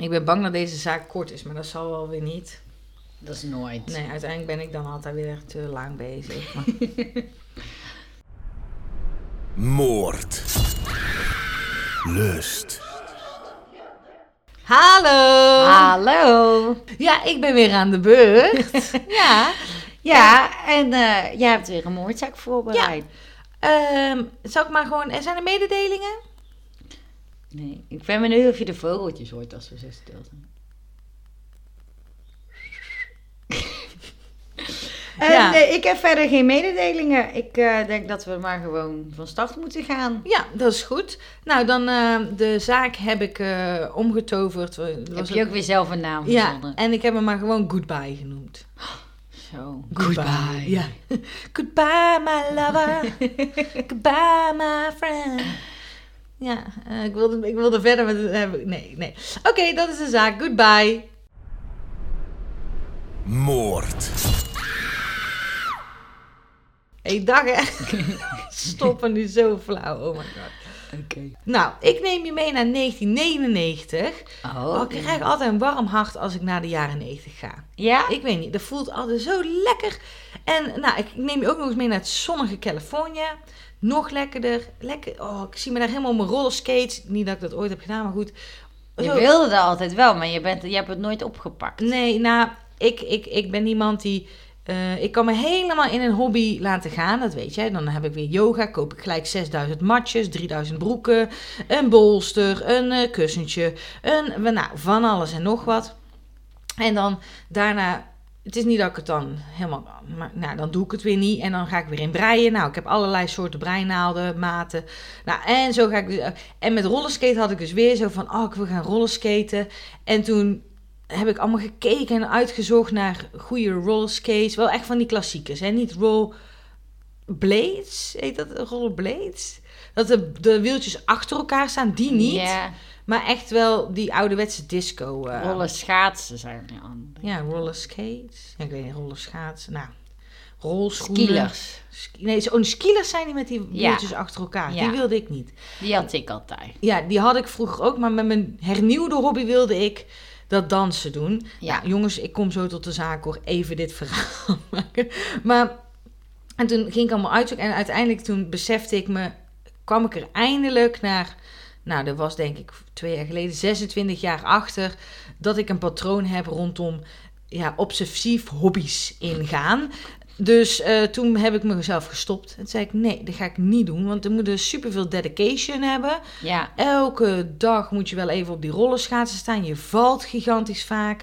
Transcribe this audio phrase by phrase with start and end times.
[0.00, 2.60] Ik ben bang dat deze zaak kort is, maar dat zal wel weer niet.
[3.18, 3.86] Dat is nooit.
[3.86, 6.54] Nee, uiteindelijk ben ik dan altijd weer te lang bezig.
[9.54, 10.42] Moord.
[12.04, 12.80] Lust.
[14.62, 15.64] Hallo!
[15.64, 16.76] Hallo.
[16.98, 18.90] Ja, ik ben weer aan de beurt.
[19.20, 19.52] ja.
[20.00, 23.04] Ja, en eh, jij hebt weer een moordzaak voorbereid.
[23.58, 25.10] Ehm, zal ik maar gewoon...
[25.10, 26.18] Er zijn er mededelingen?
[27.50, 30.48] Nee, ik ben benieuwd of je de vogeltjes hoort als we zo stil zijn.
[35.18, 35.50] Eh, Ja.
[35.50, 37.34] nee, ik heb verder geen mededelingen.
[37.34, 40.20] Ik eh, denk dat we maar gewoon van start moeten gaan.
[40.24, 41.18] Ja, dat is goed.
[41.44, 44.76] Nou, dan eh, de zaak heb ik eh, omgetoverd.
[44.76, 46.74] Was heb je ook weer zelf een naam Ja, verzonnen?
[46.74, 48.66] en ik heb hem maar gewoon Goodbye genoemd.
[49.52, 49.84] Zo.
[50.66, 50.84] Ja.
[51.52, 53.14] Goodbye, my lover.
[53.88, 55.40] Goodbye, my friend.
[56.40, 58.68] Ja, eh, ik, wilde, ik wilde verder met het hebben.
[58.68, 59.14] Nee, nee.
[59.48, 60.40] Oké, dat is de zaak.
[60.40, 61.04] Goodbye.
[63.22, 64.10] Moord.
[67.02, 67.62] Hey, dag hè.
[68.50, 69.98] Stoppen nu zo flauw.
[69.98, 71.00] Oh my god.
[71.00, 71.30] Oké.
[71.44, 74.22] Nou, ik neem je mee naar 1999.
[74.44, 77.64] Oh, Oh, ik krijg altijd een warm hart als ik naar de jaren 90 ga.
[77.74, 78.08] Ja?
[78.08, 79.98] Ik weet niet, dat voelt altijd zo lekker.
[80.44, 83.28] En nou, ik neem je ook nog eens mee naar het zonnige Californië.
[83.80, 84.60] Nog lekkerder.
[84.78, 85.12] Lekker.
[85.22, 87.02] Oh, ik zie me daar helemaal op mijn rollerskates.
[87.04, 88.32] Niet dat ik dat ooit heb gedaan, maar goed.
[88.96, 91.80] Je wilde dat altijd wel, maar je, bent, je hebt het nooit opgepakt.
[91.80, 94.28] Nee, nou, ik, ik, ik ben iemand die...
[94.64, 97.70] eh, ik kan me helemaal in een hobby laten gaan, dat weet je.
[97.70, 101.28] Dan heb ik weer yoga, koop ik gelijk 6000 matjes, 3000 broeken,
[101.68, 105.94] een bolster, een eh, kussentje, een, nou, van alles en nog wat.
[106.76, 108.09] En dan daarna,
[108.42, 109.84] het is niet dat ik het dan helemaal,
[110.16, 111.40] maar nou, dan doe ik het weer niet.
[111.40, 112.52] En dan ga ik weer in breien.
[112.52, 114.84] Nou, ik heb allerlei soorten breinaalden, maten.
[115.24, 118.34] Nou, en zo ga ik dus, en met rollerskate had ik dus weer zo van,
[118.34, 119.68] oh, ik wil gaan rollerskaten.
[120.04, 120.62] En toen
[121.06, 124.54] heb ik allemaal gekeken en uitgezocht naar goede rollerskates.
[124.54, 125.68] Wel echt van die klassiekers, hè?
[125.68, 128.68] Niet rollerblades, heet dat?
[128.68, 129.60] Rollerblades?
[129.94, 132.50] Dat de, de wieltjes achter elkaar staan, die niet.
[133.04, 135.24] Maar echt wel die ouderwetse disco.
[135.26, 137.12] eh, rollen schaatsen zijn er aan.
[137.20, 138.54] Ja, rollerskates.
[138.58, 139.72] Ja, ik weet niet, rollerschaatsen.
[139.72, 139.86] Nou,
[140.58, 141.24] rolschoenen.
[141.24, 141.80] Skilers.
[141.90, 143.88] Ski- Nee, zo'n skilers zijn die met die Ja.
[143.88, 144.74] wieltjes achter elkaar.
[144.74, 144.80] Ja.
[144.80, 145.52] Die wilde ik niet.
[145.80, 146.70] Die had ik altijd.
[146.80, 150.06] Ja, die had ik vroeger ook, maar met mijn hernieuwde hobby wilde ik
[150.46, 151.46] dat dansen doen.
[151.60, 151.76] Ja.
[151.76, 153.38] Nou, jongens, ik kom zo tot de zaak hoor.
[153.44, 155.08] Even dit verhaal maken.
[155.42, 155.76] Maar,
[156.56, 159.30] en toen ging ik allemaal uitzoeken en uiteindelijk toen besefte ik me,
[159.84, 161.36] kwam ik er eindelijk naar,
[161.82, 164.94] nou dat was denk ik twee jaar geleden, 26 jaar achter,
[165.38, 167.00] dat ik een patroon heb rondom
[167.46, 169.90] ja, obsessief hobby's ingaan.
[170.36, 172.56] Dus eh, toen heb ik mezelf gestopt.
[172.58, 174.06] En zei ik, nee, dat ga ik niet doen.
[174.06, 176.20] Want er moet er superveel dedication hebben.
[176.42, 179.64] Ja, Elke dag moet je wel even op die rollerschaatsen staan.
[179.64, 181.22] Je valt gigantisch vaak.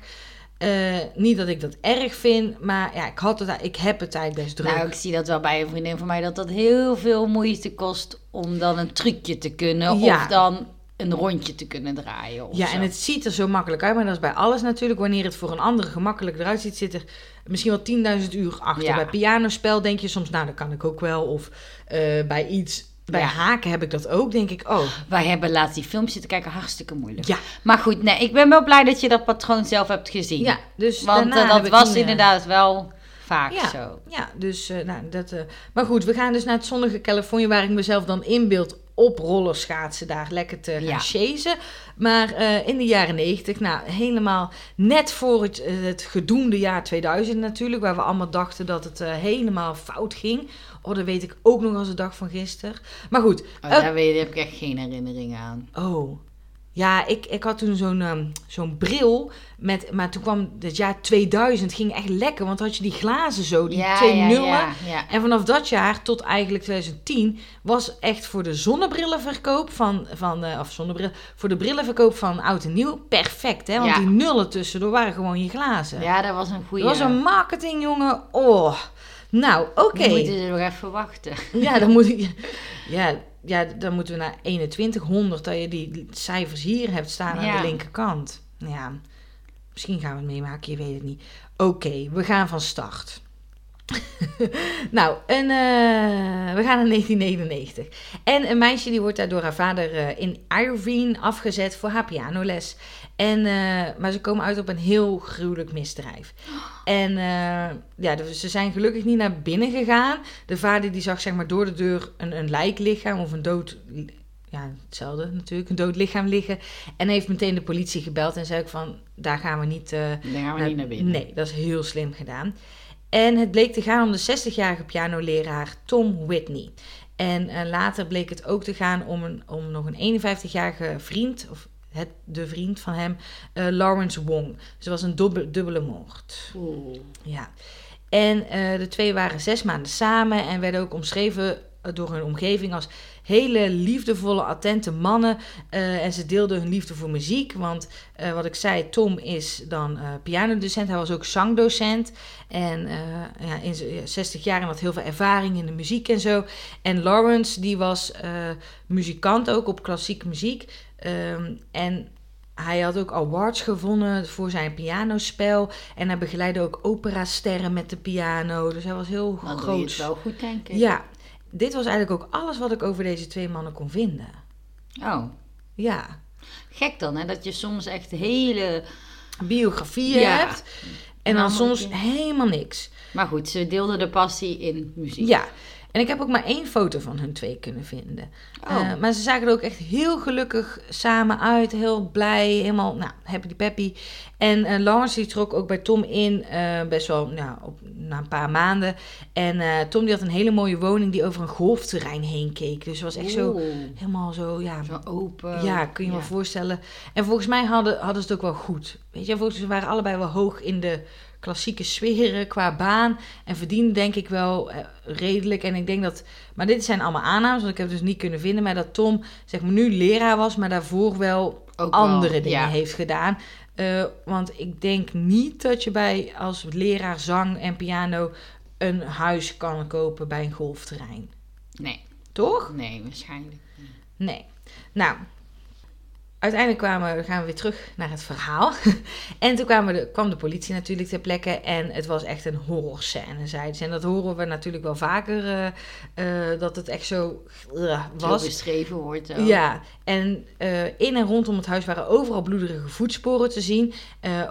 [0.57, 4.15] Eh, niet dat ik dat erg vind, maar ja, ik, had het, ik heb het
[4.15, 4.75] eigenlijk best druk.
[4.75, 7.73] nou ik zie dat wel bij een vriendin van mij, dat dat heel veel moeite
[7.73, 9.99] kost om dan een trucje te kunnen.
[9.99, 10.15] Ja.
[10.15, 10.67] Of dan
[10.97, 12.47] een rondje te kunnen draaien.
[12.51, 12.75] Ja, zo.
[12.75, 14.99] en het ziet er zo makkelijk uit, maar dat is bij alles natuurlijk.
[14.99, 17.03] Wanneer het voor een andere gemakkelijk eruit ziet, zit er
[17.45, 17.71] misschien
[18.03, 18.83] wel 10.000 uur achter.
[18.83, 18.95] Ja.
[18.95, 21.23] Bij pianospel denk je soms, nou, dat kan ik ook wel.
[21.23, 21.49] Of
[21.87, 23.25] eh, bij iets, bij Ja.
[23.27, 26.51] haken heb ik dat ook, denk ik, oh, Wij hebben laatst die filmpjes zitten kijken,
[26.51, 27.27] hartstikke moeilijk.
[27.27, 27.37] ja.
[27.61, 30.41] Maar goed, nee, ik ben wel blij dat je dat patroon zelf hebt gezien.
[30.43, 32.91] Ja, dus Want eh, dat was meer- inderdaad wel
[33.25, 33.69] vaak Ja.
[33.69, 33.99] zo.
[34.07, 35.31] Ja, dus eh, nou, dat.
[35.31, 35.39] eh,
[35.73, 39.17] maar goed, we gaan dus naar het zonnige Californië, waar ik mezelf dan inbeeld op
[39.19, 40.97] rollerschaatsen daar lekker te gaan Ja.
[40.99, 41.55] chasen.
[41.97, 46.83] Maar eh, in de jaren 90, nou helemaal net voor het, eh, het gedoemde jaar
[46.83, 50.49] 2000 natuurlijk, waar we allemaal dachten dat het eh, helemaal fout ging.
[50.87, 52.75] Oh, dat weet ik ook nog als de dag van gisteren.
[53.09, 55.69] Maar goed, Oh, eh, daar weet, heb ik echt geen herinneringen aan.
[55.75, 56.19] Oh.
[56.77, 59.31] Ja, ik, ik had toen zo'n ehm, zo'n bril.
[59.57, 61.73] Met, maar toen kwam het jaar 2000.
[61.73, 62.45] Ging echt lekker.
[62.45, 63.67] Want had je die glazen zo.
[63.67, 64.65] Die ja, twee ja, nullen.
[64.85, 65.09] Ja.
[65.09, 70.59] En vanaf dat jaar tot eigenlijk 2010 was echt voor de zonnebrillenverkoop van, van eh,
[70.59, 73.67] of zonnebril, voor de brillenverkoop van oud en nieuw perfect.
[73.67, 73.79] Hè?
[73.79, 76.01] Want die nullen tussendoor waren gewoon je glazen.
[76.01, 76.83] ja, dat was een goede.
[76.83, 78.23] Dat was een marketing, jongen.
[78.31, 78.77] Oh.
[79.29, 79.99] Nou, oké.
[79.99, 81.33] Dan moeten ze nog even wachten.
[81.61, 82.29] Ja, dan moet ik.
[82.89, 83.15] Ja,
[83.45, 87.61] ja, dan moeten we naar 2100 dat je die cijfers hier hebt staan aan Ja.
[87.61, 88.41] de linkerkant.
[88.57, 88.91] Ja,
[89.73, 91.23] misschien gaan we het meemaken, je weet het niet.
[91.57, 93.21] Oké, we gaan van start.
[94.91, 97.87] nou, een, eh, we gaan naar 1999.
[98.23, 102.05] En een meisje die wordt daar door haar vader eh, in Irvine afgezet voor haar
[102.05, 102.75] pianoles.
[103.17, 106.33] En, eh, maar ze komen uit op een heel gruwelijk misdrijf.
[106.83, 110.19] En eh, ja, dus ze zijn gelukkig niet naar binnen gegaan.
[110.45, 113.77] De vader die zag zeg maar door de deur een, een lijklichaam of een dood
[114.49, 116.59] ja, hetzelfde natuurlijk, een dood lichaam liggen.
[116.97, 119.91] En heeft meteen de politie gebeld en zei ook van, daar gaan we niet...
[119.91, 121.11] eh, Daar gaan we niet naar binnen.
[121.11, 122.55] Nee, dat is heel slim gedaan.
[123.09, 124.21] En het bleek te gaan om de
[124.51, 126.69] 60-jarige pianoleraar Tom Whitney.
[127.15, 131.67] En later bleek het ook te gaan om, een, om nog een 51-jarige vriend, of
[131.91, 133.17] het, de vriend van hem,
[133.53, 134.57] eh, Lawrence Wong.
[134.77, 136.51] Het was een dubbele, dubbele moord.
[136.55, 136.99] Oeh.
[137.23, 137.51] Ja.
[138.09, 142.23] En eh, de twee waren zes maanden samen en werden ook omschreven eh, door hun
[142.23, 142.87] omgeving als
[143.23, 145.37] hele liefdevolle, attente mannen.
[145.69, 147.53] En ze deelden hun liefde voor muziek.
[147.53, 147.87] Want
[148.33, 150.87] wat ik zei, Tom is dan eh pianodocent.
[150.87, 152.11] Hij was ook zangdocent.
[152.47, 152.87] En
[153.39, 156.19] ja, in zijn ja, 60 jaar en had heel veel ervaring in de muziek en
[156.19, 156.45] zo.
[156.81, 158.11] En Lawrence, die was
[158.85, 160.65] muzikant ook op klassieke muziek.
[160.97, 162.07] Ehm, en
[162.55, 165.69] hij had ook awards gewonnen voor zijn pianospel.
[165.95, 168.69] En hij begeleidde ook operasterren met de piano.
[168.73, 169.97] Dus hij was heel Dan doe je het groot.
[170.07, 170.75] wel goed, denk ik.
[170.75, 171.05] Ja,
[171.51, 174.29] dit was eigenlijk ook alles wat ik over deze twee mannen kon vinden.
[175.01, 175.23] Oh,
[175.75, 176.21] Ja,
[176.69, 177.25] gek dan, hè?
[177.25, 178.83] Dat je soms echt hele...
[179.43, 180.37] biografieën Ja.
[180.37, 180.63] hebt.
[181.23, 182.89] En dan soms helemaal niks.
[183.13, 185.27] Maar goed, ze deelden de passie in muziek.
[185.27, 185.45] Ja,
[185.97, 188.29] en ik heb ook maar één foto van hun twee kunnen vinden.
[188.69, 188.75] Oh.
[188.75, 191.71] Eh, maar ze zagen er ook echt heel gelukkig samen uit.
[191.71, 193.93] Heel blij, helemaal nou, happy peppy.
[194.37, 198.17] En eh Lawrence die trok ook bij Tom in, eh, best wel nou, op, na
[198.17, 198.95] een paar maanden.
[199.33, 202.85] En Tom die had een hele mooie woning die over een golfterrein heen keek.
[202.85, 203.59] Dus het was echt zo,
[203.95, 204.83] helemaal zo, ja...
[204.83, 205.63] Zo open.
[205.63, 206.17] Ja, kun je Ja.
[206.17, 206.79] me voorstellen.
[207.13, 208.97] En volgens mij hadden, hadden ze het ook wel goed.
[209.11, 210.99] Weet je, volgens mij waren allebei wel hoog in de
[211.39, 213.19] klassieke sferen qua baan.
[213.45, 215.63] En verdienden denk ik wel eh, redelijk.
[215.63, 216.23] En ik denk dat...
[216.53, 218.63] Maar dit zijn allemaal aannames, want ik heb het dus niet kunnen vinden.
[218.63, 222.59] Maar dat Tom, zeg maar, nu leraar was, maar daarvoor wel Ook andere wel, dingen
[222.59, 222.67] ja.
[222.67, 223.37] heeft gedaan.
[223.75, 228.31] Eh, want ik denk niet dat je bij als leraar zang en piano
[228.77, 231.29] een huis kan kopen bij een golfterrein.
[231.71, 232.01] Nee,
[232.31, 232.71] Toch?
[232.75, 233.55] nee, waarschijnlijk.
[234.15, 234.45] Nee.
[234.91, 235.17] Nou,
[236.55, 238.73] uiteindelijk kwamen, gaan we weer terug naar het verhaal.
[239.39, 241.49] en toen kwamen de, kwam de politie natuurlijk ter plekke.
[241.49, 243.83] En het was echt een horrorscène, zeiden ze.
[243.83, 245.67] En dat horen we natuurlijk wel vaker, eh,
[246.51, 247.43] eh, dat het echt zo
[247.75, 248.45] eh, Zo was.
[248.45, 249.47] beschreven wordt ook.
[249.47, 250.45] Ja, en
[250.97, 253.93] in en rondom het huis waren overal bloederige voetsporen te zien.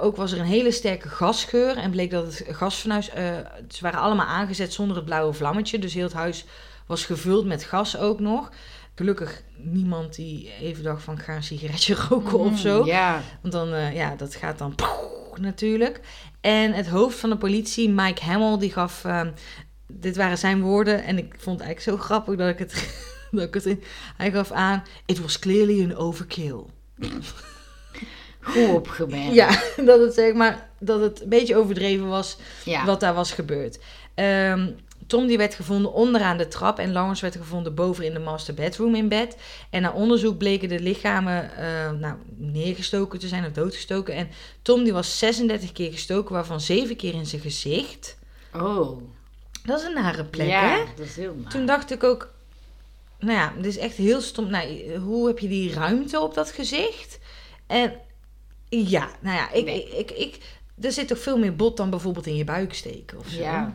[0.00, 1.76] Ook was er een hele sterke gasgeur.
[1.76, 3.10] En bleek dat het gasfornuis...
[3.10, 3.25] eh
[3.69, 5.78] ze waren allemaal aangezet zonder het blauwe vlammetje.
[5.78, 6.44] Dus heel het huis
[6.87, 8.50] was gevuld met gas ook nog.
[8.98, 11.14] Gelukkig niemand die even dacht van...
[11.14, 12.81] ik ga een sigaretje roken of zo.
[12.81, 14.75] Mm, Ja, Want dan, eh, ja, dat gaat dan
[15.40, 16.00] natuurlijk.
[16.40, 19.04] En het hoofd van de politie, Mike Hamill, die gaf...
[19.04, 19.31] ehm,
[19.87, 22.72] dit waren zijn woorden en ik vond het eigenlijk zo grappig dat ik het...
[23.31, 23.82] dat ik het in,
[24.16, 26.60] hij gaf aan, it was clearly an overkill.
[28.40, 29.34] goed opgemerkt.
[29.34, 32.84] Ja, dat het zeg maar, dat het een beetje overdreven was Ja.
[32.84, 33.78] wat daar was gebeurd.
[34.14, 34.70] Ehm,
[35.06, 38.55] Tom die werd gevonden onderaan de trap en Lawrence werd gevonden boven in de master
[38.55, 39.37] bedroom in bed.
[39.70, 44.14] En na onderzoek bleken de lichamen eh, nou, neergestoken te zijn of doodgestoken.
[44.14, 44.29] En
[44.62, 48.19] Tom die was 36 keer gestoken, waarvan 7 keer in zijn gezicht.
[48.55, 49.03] Oh.
[49.64, 50.85] Dat is een nare plek, ja, hè?
[50.97, 51.50] dat is heel naar.
[51.50, 52.32] Toen dacht ik ook,
[53.19, 54.50] nou ja, dit is echt heel stom.
[54.50, 57.19] Nou, hoe heb je die ruimte op dat gezicht?
[57.67, 57.93] En
[58.69, 59.88] ja, nou ja, ik, Nee.
[59.88, 60.38] ik, ik, ik,
[60.81, 63.41] er zit toch veel meer bot dan bijvoorbeeld in je buik steken of zo.
[63.41, 63.75] Ja,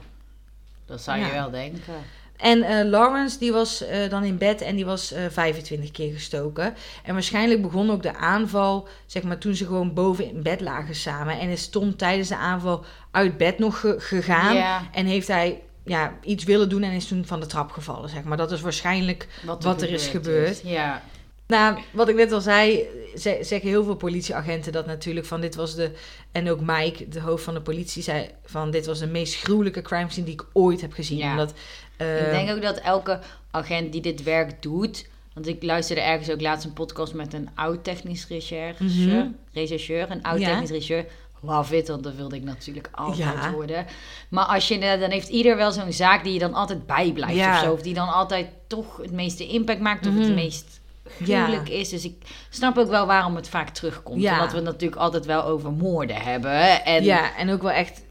[0.92, 1.94] dat zou je wel denken.
[2.38, 6.14] En eh, Lawrence, die was eh, dan in bed en die was eh 25 keer
[6.14, 6.74] gestoken.
[7.04, 10.96] En waarschijnlijk begon ook de aanval, zeg maar, toen ze gewoon boven in bed lagen
[10.96, 11.40] samen.
[11.40, 14.56] En is Tom tijdens de aanval uit bed nog ge- gegaan.
[14.56, 14.82] Ja.
[14.92, 18.24] En heeft hij ja, iets willen doen en is toen van de trap gevallen, zeg
[18.24, 18.38] maar.
[18.38, 19.28] Dat is waarschijnlijk
[19.64, 20.62] Wat er is gebeurd.
[20.64, 21.02] Ja.
[21.48, 22.86] Nou, wat ik net al zei,
[23.18, 25.92] ze- zeggen heel veel politieagenten dat natuurlijk van dit was de...
[26.32, 29.82] En ook Mike, de hoofd van de politie, zei van dit was de meest gruwelijke
[29.82, 31.18] crime scene die ik ooit heb gezien.
[31.18, 31.32] Ja.
[31.32, 31.54] Omdat,
[31.98, 33.20] eh, Ik denk ook dat elke
[33.52, 35.10] agent die dit werk doet...
[35.34, 39.28] Want ik luisterde ergens ook laatst een podcast met een oud technisch recherche, Mhm.
[39.54, 40.12] rechercheur.
[40.12, 40.48] Een oud Ja.
[40.50, 41.08] technisch recherche.
[41.42, 43.52] Love it, want dat wilde ik natuurlijk altijd Ja.
[43.52, 43.86] worden.
[44.30, 47.54] Maar als je, dan heeft ieder wel zo'n zaak die je dan altijd bijblijft Ja.
[47.58, 47.72] of zo.
[47.72, 50.22] Of die dan altijd toch het meeste impact maakt of Mhm.
[50.22, 50.81] het meest
[51.24, 51.90] gruwelijk is.
[51.90, 52.14] Dus ik
[52.50, 54.22] snap ook wel waarom het vaak terugkomt.
[54.22, 54.34] Ja.
[54.34, 56.86] Omdat we het natuurlijk altijd wel over moorden hebben.
[56.86, 58.02] En ja, en ook wel echt,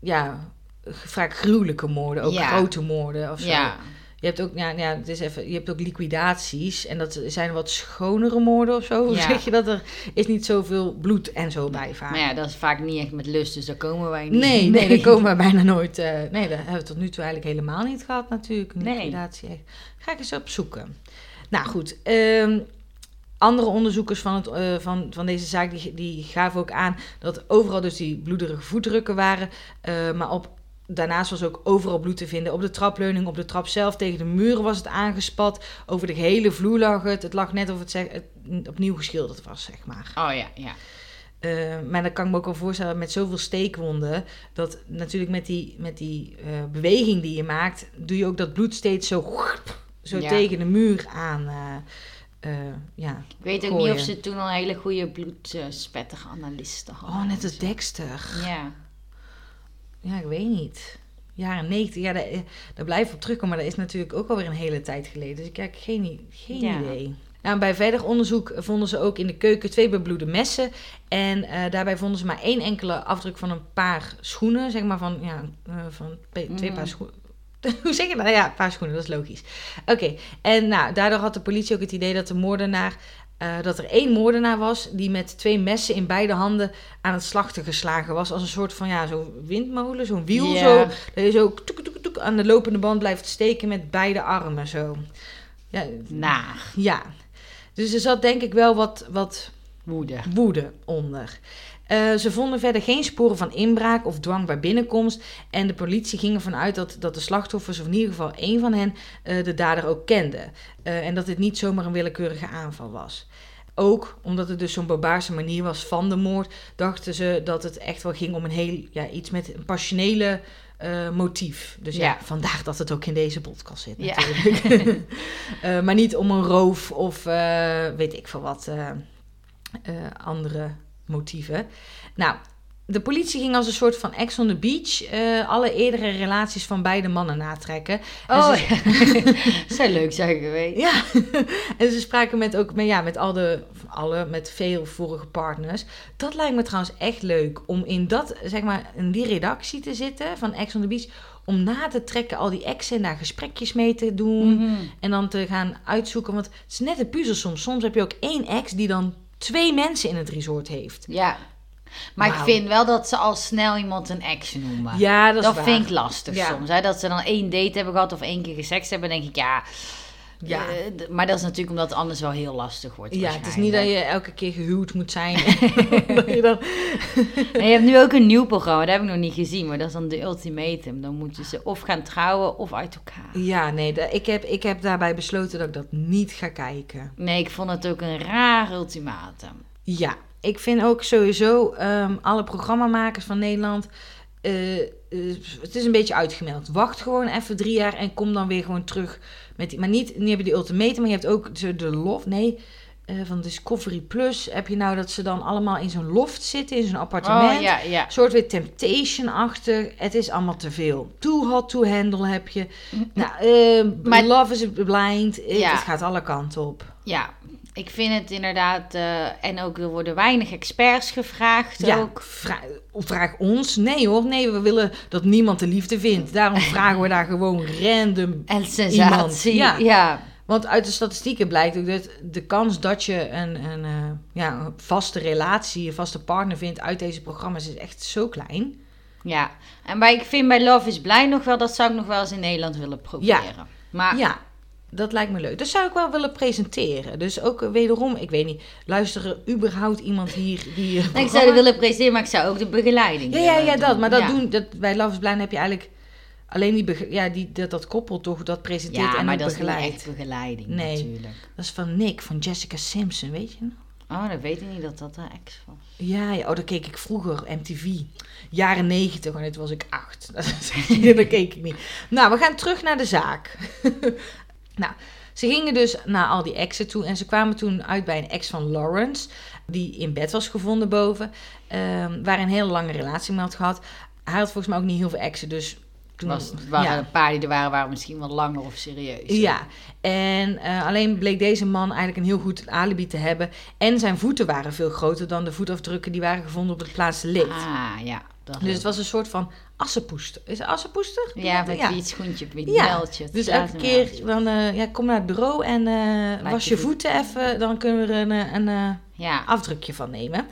[0.00, 0.50] ja,
[0.90, 2.46] vaak gruwelijke moorden, ook Ja.
[2.46, 3.46] grote moorden of zo.
[3.48, 3.76] ja.
[4.20, 7.52] Je hebt ook, ja, ja, het is even, je hebt ook liquidaties en dat zijn
[7.52, 9.04] wat schonere moorden of zo.
[9.06, 9.20] Hoe Ja.
[9.28, 9.66] zeg je dat?
[9.66, 9.82] Er
[10.14, 12.10] is niet zoveel bloed en zo bij vaak.
[12.10, 14.40] Maar ja, dat is vaak niet echt met lust, dus daar komen wij niet.
[14.40, 15.98] Nee, nee, daar komen we bijna nooit.
[15.98, 18.72] eh, nee, dat hebben we tot nu toe eigenlijk helemaal niet gehad, natuurlijk.
[18.74, 18.94] Een Nee.
[18.96, 19.48] liquidatie.
[19.48, 19.58] echt.
[19.98, 20.96] Ga ik eens opzoeken.
[21.48, 22.02] Nou goed.
[22.02, 22.58] ehm,
[23.38, 27.50] andere onderzoekers van, het, eh, van, van deze zaak die, die gaven ook aan dat
[27.50, 29.50] overal dus die bloederige voetdrukken waren.
[29.80, 32.52] eh, maar op daarnaast was ook overal bloed te vinden.
[32.52, 35.64] Op de trapleuning, op de trap zelf, tegen de muren was het aangespat.
[35.86, 37.22] Over de gehele vloer lag het.
[37.22, 40.12] Het lag net of het, zeg, het opnieuw geschilderd was, zeg maar.
[40.14, 40.74] Oh ja, ja.
[41.40, 44.24] Uh, maar dan kan ik me ook wel voorstellen met zoveel steekwonden.
[44.52, 46.36] Dat natuurlijk met die, met die
[46.72, 49.20] beweging die je maakt, doe je ook dat bloed steeds zo,
[50.08, 50.28] zo Ja.
[50.28, 51.48] tegen de muur aan.
[51.48, 51.76] eh,
[52.40, 53.86] eh, ja, Ik weet ook gooien.
[53.90, 57.20] niet of ze toen al hele goede bloedspettige analisten hadden.
[57.20, 58.30] Oh, net als Dexter.
[58.46, 58.72] Ja.
[60.00, 60.98] Ja, ik weet niet.
[61.34, 62.38] Jaren 90, ja, daar, eh,
[62.74, 63.56] daar blijf ik op terugkomen.
[63.56, 65.36] Maar dat is natuurlijk ook alweer een hele tijd geleden.
[65.36, 66.78] Dus ik heb geen, geen Ja.
[66.80, 67.14] idee.
[67.42, 70.70] Nou, bij verder onderzoek vonden ze ook in de keuken twee bebloede messen.
[71.08, 74.70] En eh, daarbij vonden ze maar één enkele afdruk van een paar schoenen.
[74.70, 76.74] Zeg maar van, ja, eh, van twee Mhm.
[76.74, 77.14] paar schoenen.
[77.82, 78.28] Hoe zeg je dat?
[78.28, 79.42] Ja, een paar schoenen, dat is logisch.
[79.86, 82.96] Oké, en nou, daardoor had de politie ook het idee dat de moordenaar...
[83.38, 87.22] eh, dat er één moordenaar was die met twee messen in beide handen aan het
[87.22, 88.32] slachten geslagen was.
[88.32, 90.58] Als een soort van, ja, zo'n windmolen, zo'n wiel Ja.
[90.58, 90.76] zo.
[91.14, 94.66] Dat je zo toek, toek, toek, aan de lopende band blijft steken met beide armen
[94.66, 94.96] zo.
[95.68, 96.62] Ja, Naar.
[96.76, 97.02] ja.
[97.74, 99.50] Dus er zat denk ik wel wat, wat
[99.82, 100.16] Woede.
[100.34, 101.38] woede onder.
[101.88, 105.22] Eh, ze vonden verder geen sporen van inbraak of dwang bij binnenkomst.
[105.50, 108.60] En de politie ging ervan uit dat, dat de slachtoffers, of in ieder geval één
[108.60, 110.50] van hen, eh, de dader ook kende.
[110.82, 113.26] Eh, en dat dit niet zomaar een willekeurige aanval was.
[113.74, 117.78] Ook omdat het dus zo'n barbaarse manier was van de moord, dachten ze dat het
[117.78, 120.40] echt wel ging om een heel, ja, iets met een passionele
[121.12, 121.78] motief.
[121.80, 122.04] Dus ja.
[122.04, 122.18] Ja.
[122.22, 124.14] vandaar dat het ook in deze podcast zit Ja.
[124.16, 125.00] natuurlijk.
[125.62, 127.22] Eh, maar niet om een roof of
[127.96, 128.70] weet ik veel wat
[130.24, 130.70] andere
[131.08, 131.66] motieven.
[132.14, 132.34] Nou,
[132.86, 136.64] de politie ging als een soort van ex on the beach eh, alle eerdere relaties
[136.66, 138.00] van beide mannen natrekken.
[138.26, 139.34] En Oh, ze-
[139.68, 139.74] ja.
[139.76, 140.76] zou leuk zijn geweest.
[140.78, 140.92] ja,
[141.78, 145.84] en ze spraken met ook met, ja, met al de, alle, met veel vorige partners.
[146.16, 149.94] Dat lijkt me trouwens echt leuk om in dat, zeg maar, in die redactie te
[149.94, 151.06] zitten van Ex on the Beach.
[151.44, 154.54] Om na te trekken al die exen en daar gesprekjes mee te doen.
[154.54, 154.74] Mhm.
[155.00, 156.32] En dan te gaan uitzoeken.
[156.34, 157.62] Want het is net een puzzel soms.
[157.62, 161.04] Soms heb je ook één ex die dan twee mensen in het resort heeft.
[161.08, 161.36] Ja.
[162.14, 164.98] Maar ik vind wel dat ze al snel iemand een ex noemen.
[164.98, 166.46] Ja, dat, dat vind ik lastig Ja.
[166.48, 166.68] soms.
[166.68, 166.80] Hè?
[166.80, 169.62] Dat ze dan één date hebben gehad of één keer gesext hebben, denk ik ja.
[170.44, 170.68] Ja.
[170.68, 173.14] eh, maar dat is natuurlijk omdat het anders wel heel lastig wordt.
[173.14, 175.34] Ja, het is niet dat je elke keer gehuwd moet zijn.
[176.14, 176.58] dat je dan...
[177.52, 179.78] En je hebt nu ook een nieuw programma, dat heb ik nog niet gezien, maar
[179.78, 181.00] dat is dan de ultimatum.
[181.00, 183.38] Dan moeten ze of gaan trouwen of uit elkaar.
[183.42, 187.12] Ja, nee, ik heb, ik heb daarbij besloten dat ik dat niet ga kijken.
[187.16, 189.62] Nee, ik vond het ook een raar ultimatum.
[189.82, 193.88] Ja, ik vind ook sowieso ehm, alle programmamakers van Nederland.
[194.40, 194.86] Eh, eh,
[195.60, 196.68] het is een beetje uitgemeld.
[196.68, 199.18] Wacht gewoon even drie jaar en kom dan weer gewoon terug.
[199.56, 202.26] Met die, maar niet, niet heb je die ultimatum, maar je hebt ook de loft.
[202.26, 202.58] Nee,
[203.04, 206.76] eh, van Discovery Plus heb je nou dat ze dan allemaal in zo'n loft zitten,
[206.76, 207.56] in zo'n appartement.
[207.56, 208.04] Oh ja, ja.
[208.08, 209.92] Soort weer Temptation-achtig.
[209.96, 211.10] Het is allemaal te veel.
[211.18, 212.66] Too hot to handle heb je.
[213.14, 215.40] Nou, eh, Maar- Love is Blind.
[215.46, 215.70] Ja.
[215.70, 216.84] Het gaat alle kanten op.
[217.04, 217.30] Ja,
[217.78, 218.94] ik vind het inderdaad.
[218.94, 221.86] eh, en ook er worden weinig experts gevraagd.
[221.86, 222.22] Ja, ook.
[222.22, 222.62] vra-
[222.94, 223.76] vraag ons.
[223.76, 226.32] Nee hoor, nee, we willen dat niemand de liefde vindt.
[226.32, 228.42] Daarom vragen we daar gewoon random.
[228.46, 229.02] En sensatie.
[229.02, 229.76] Iemand, ja.
[229.76, 230.20] ja.
[230.44, 233.90] Want uit de statistieken blijkt ook dat de kans dat je een, een, eh,
[234.32, 238.74] ja, een vaste relatie, een vaste partner vindt uit deze programma's is echt zo klein.
[239.22, 239.50] Ja,
[239.84, 242.20] en bij, ik vind bij Love is Blij nog wel, dat zou ik nog wel
[242.20, 243.66] eens in Nederland willen proberen.
[243.90, 244.38] Maar Ja,
[244.90, 245.58] dat lijkt me leuk.
[245.58, 247.18] Dat zou ik wel willen presenteren.
[247.18, 250.98] Dus ook eh, wederom, ik weet niet, luistert er überhaupt iemand hier die...
[251.00, 253.76] eh, Nee, ik zou willen presenteren, maar ik zou ook de begeleiding Ja, ja, ja,
[253.76, 253.90] dat.
[253.90, 254.00] doen.
[254.00, 254.26] Maar dat Ja.
[254.28, 255.90] doen, dat, bij Love is Blind heb je eigenlijk
[256.48, 259.56] alleen die, ja, die, dat, dat koppel toch, dat presenteert Ja, en maar dat is
[259.56, 259.94] niet begeleidt.
[259.94, 260.96] echt begeleiding Nee.
[260.96, 261.34] natuurlijk.
[261.56, 263.72] Dat is van Nick, van Jessica Simpson, weet je nog?
[264.10, 265.76] Oh, dan weet ik niet dat dat de ex was.
[265.96, 267.86] Ja, ja, oh, dat keek ik vroeger, MTV.
[268.50, 270.30] Jaren negentig, en toen was ik acht.
[271.16, 271.74] dat keek ik niet.
[272.10, 273.56] Nou, we gaan terug naar de zaak.
[274.78, 274.92] nou,
[275.32, 278.28] ze gingen dus naar al die exen toe en ze kwamen toen uit bij een
[278.28, 279.28] ex van Lawrence,
[279.66, 281.32] die in bed was gevonden boven,
[281.66, 283.80] ehm, waar een hele lange relatie mee had gehad.
[284.24, 285.78] Hij had volgens mij ook niet heel veel exen, dus
[286.18, 286.98] toen Was, het waren ja.
[286.98, 289.20] een paar die er waren, waren misschien wel langer of serieus.
[289.26, 289.66] Ja,
[290.00, 293.50] en eh, alleen bleek deze man eigenlijk een heel goed alibi te hebben.
[293.76, 297.50] En zijn voeten waren veel groter dan de voetafdrukken die waren gevonden op het plaatsdelict.
[297.50, 298.22] Ah, ja.
[298.44, 300.42] Dat Dus het was een soort van assenpoester.
[300.44, 301.30] Is assenpoester?
[301.34, 301.88] Ja, met ja.
[301.88, 303.24] wie het schoentje, wie het Ja, meldje.
[303.24, 306.70] het Dus elke keer dan, eh, ja, kom naar het bureau en eh, was je
[306.70, 306.86] je voet.
[306.90, 310.46] voeten even, dan kunnen we er een, eh, een Ja, afdrukje van nemen.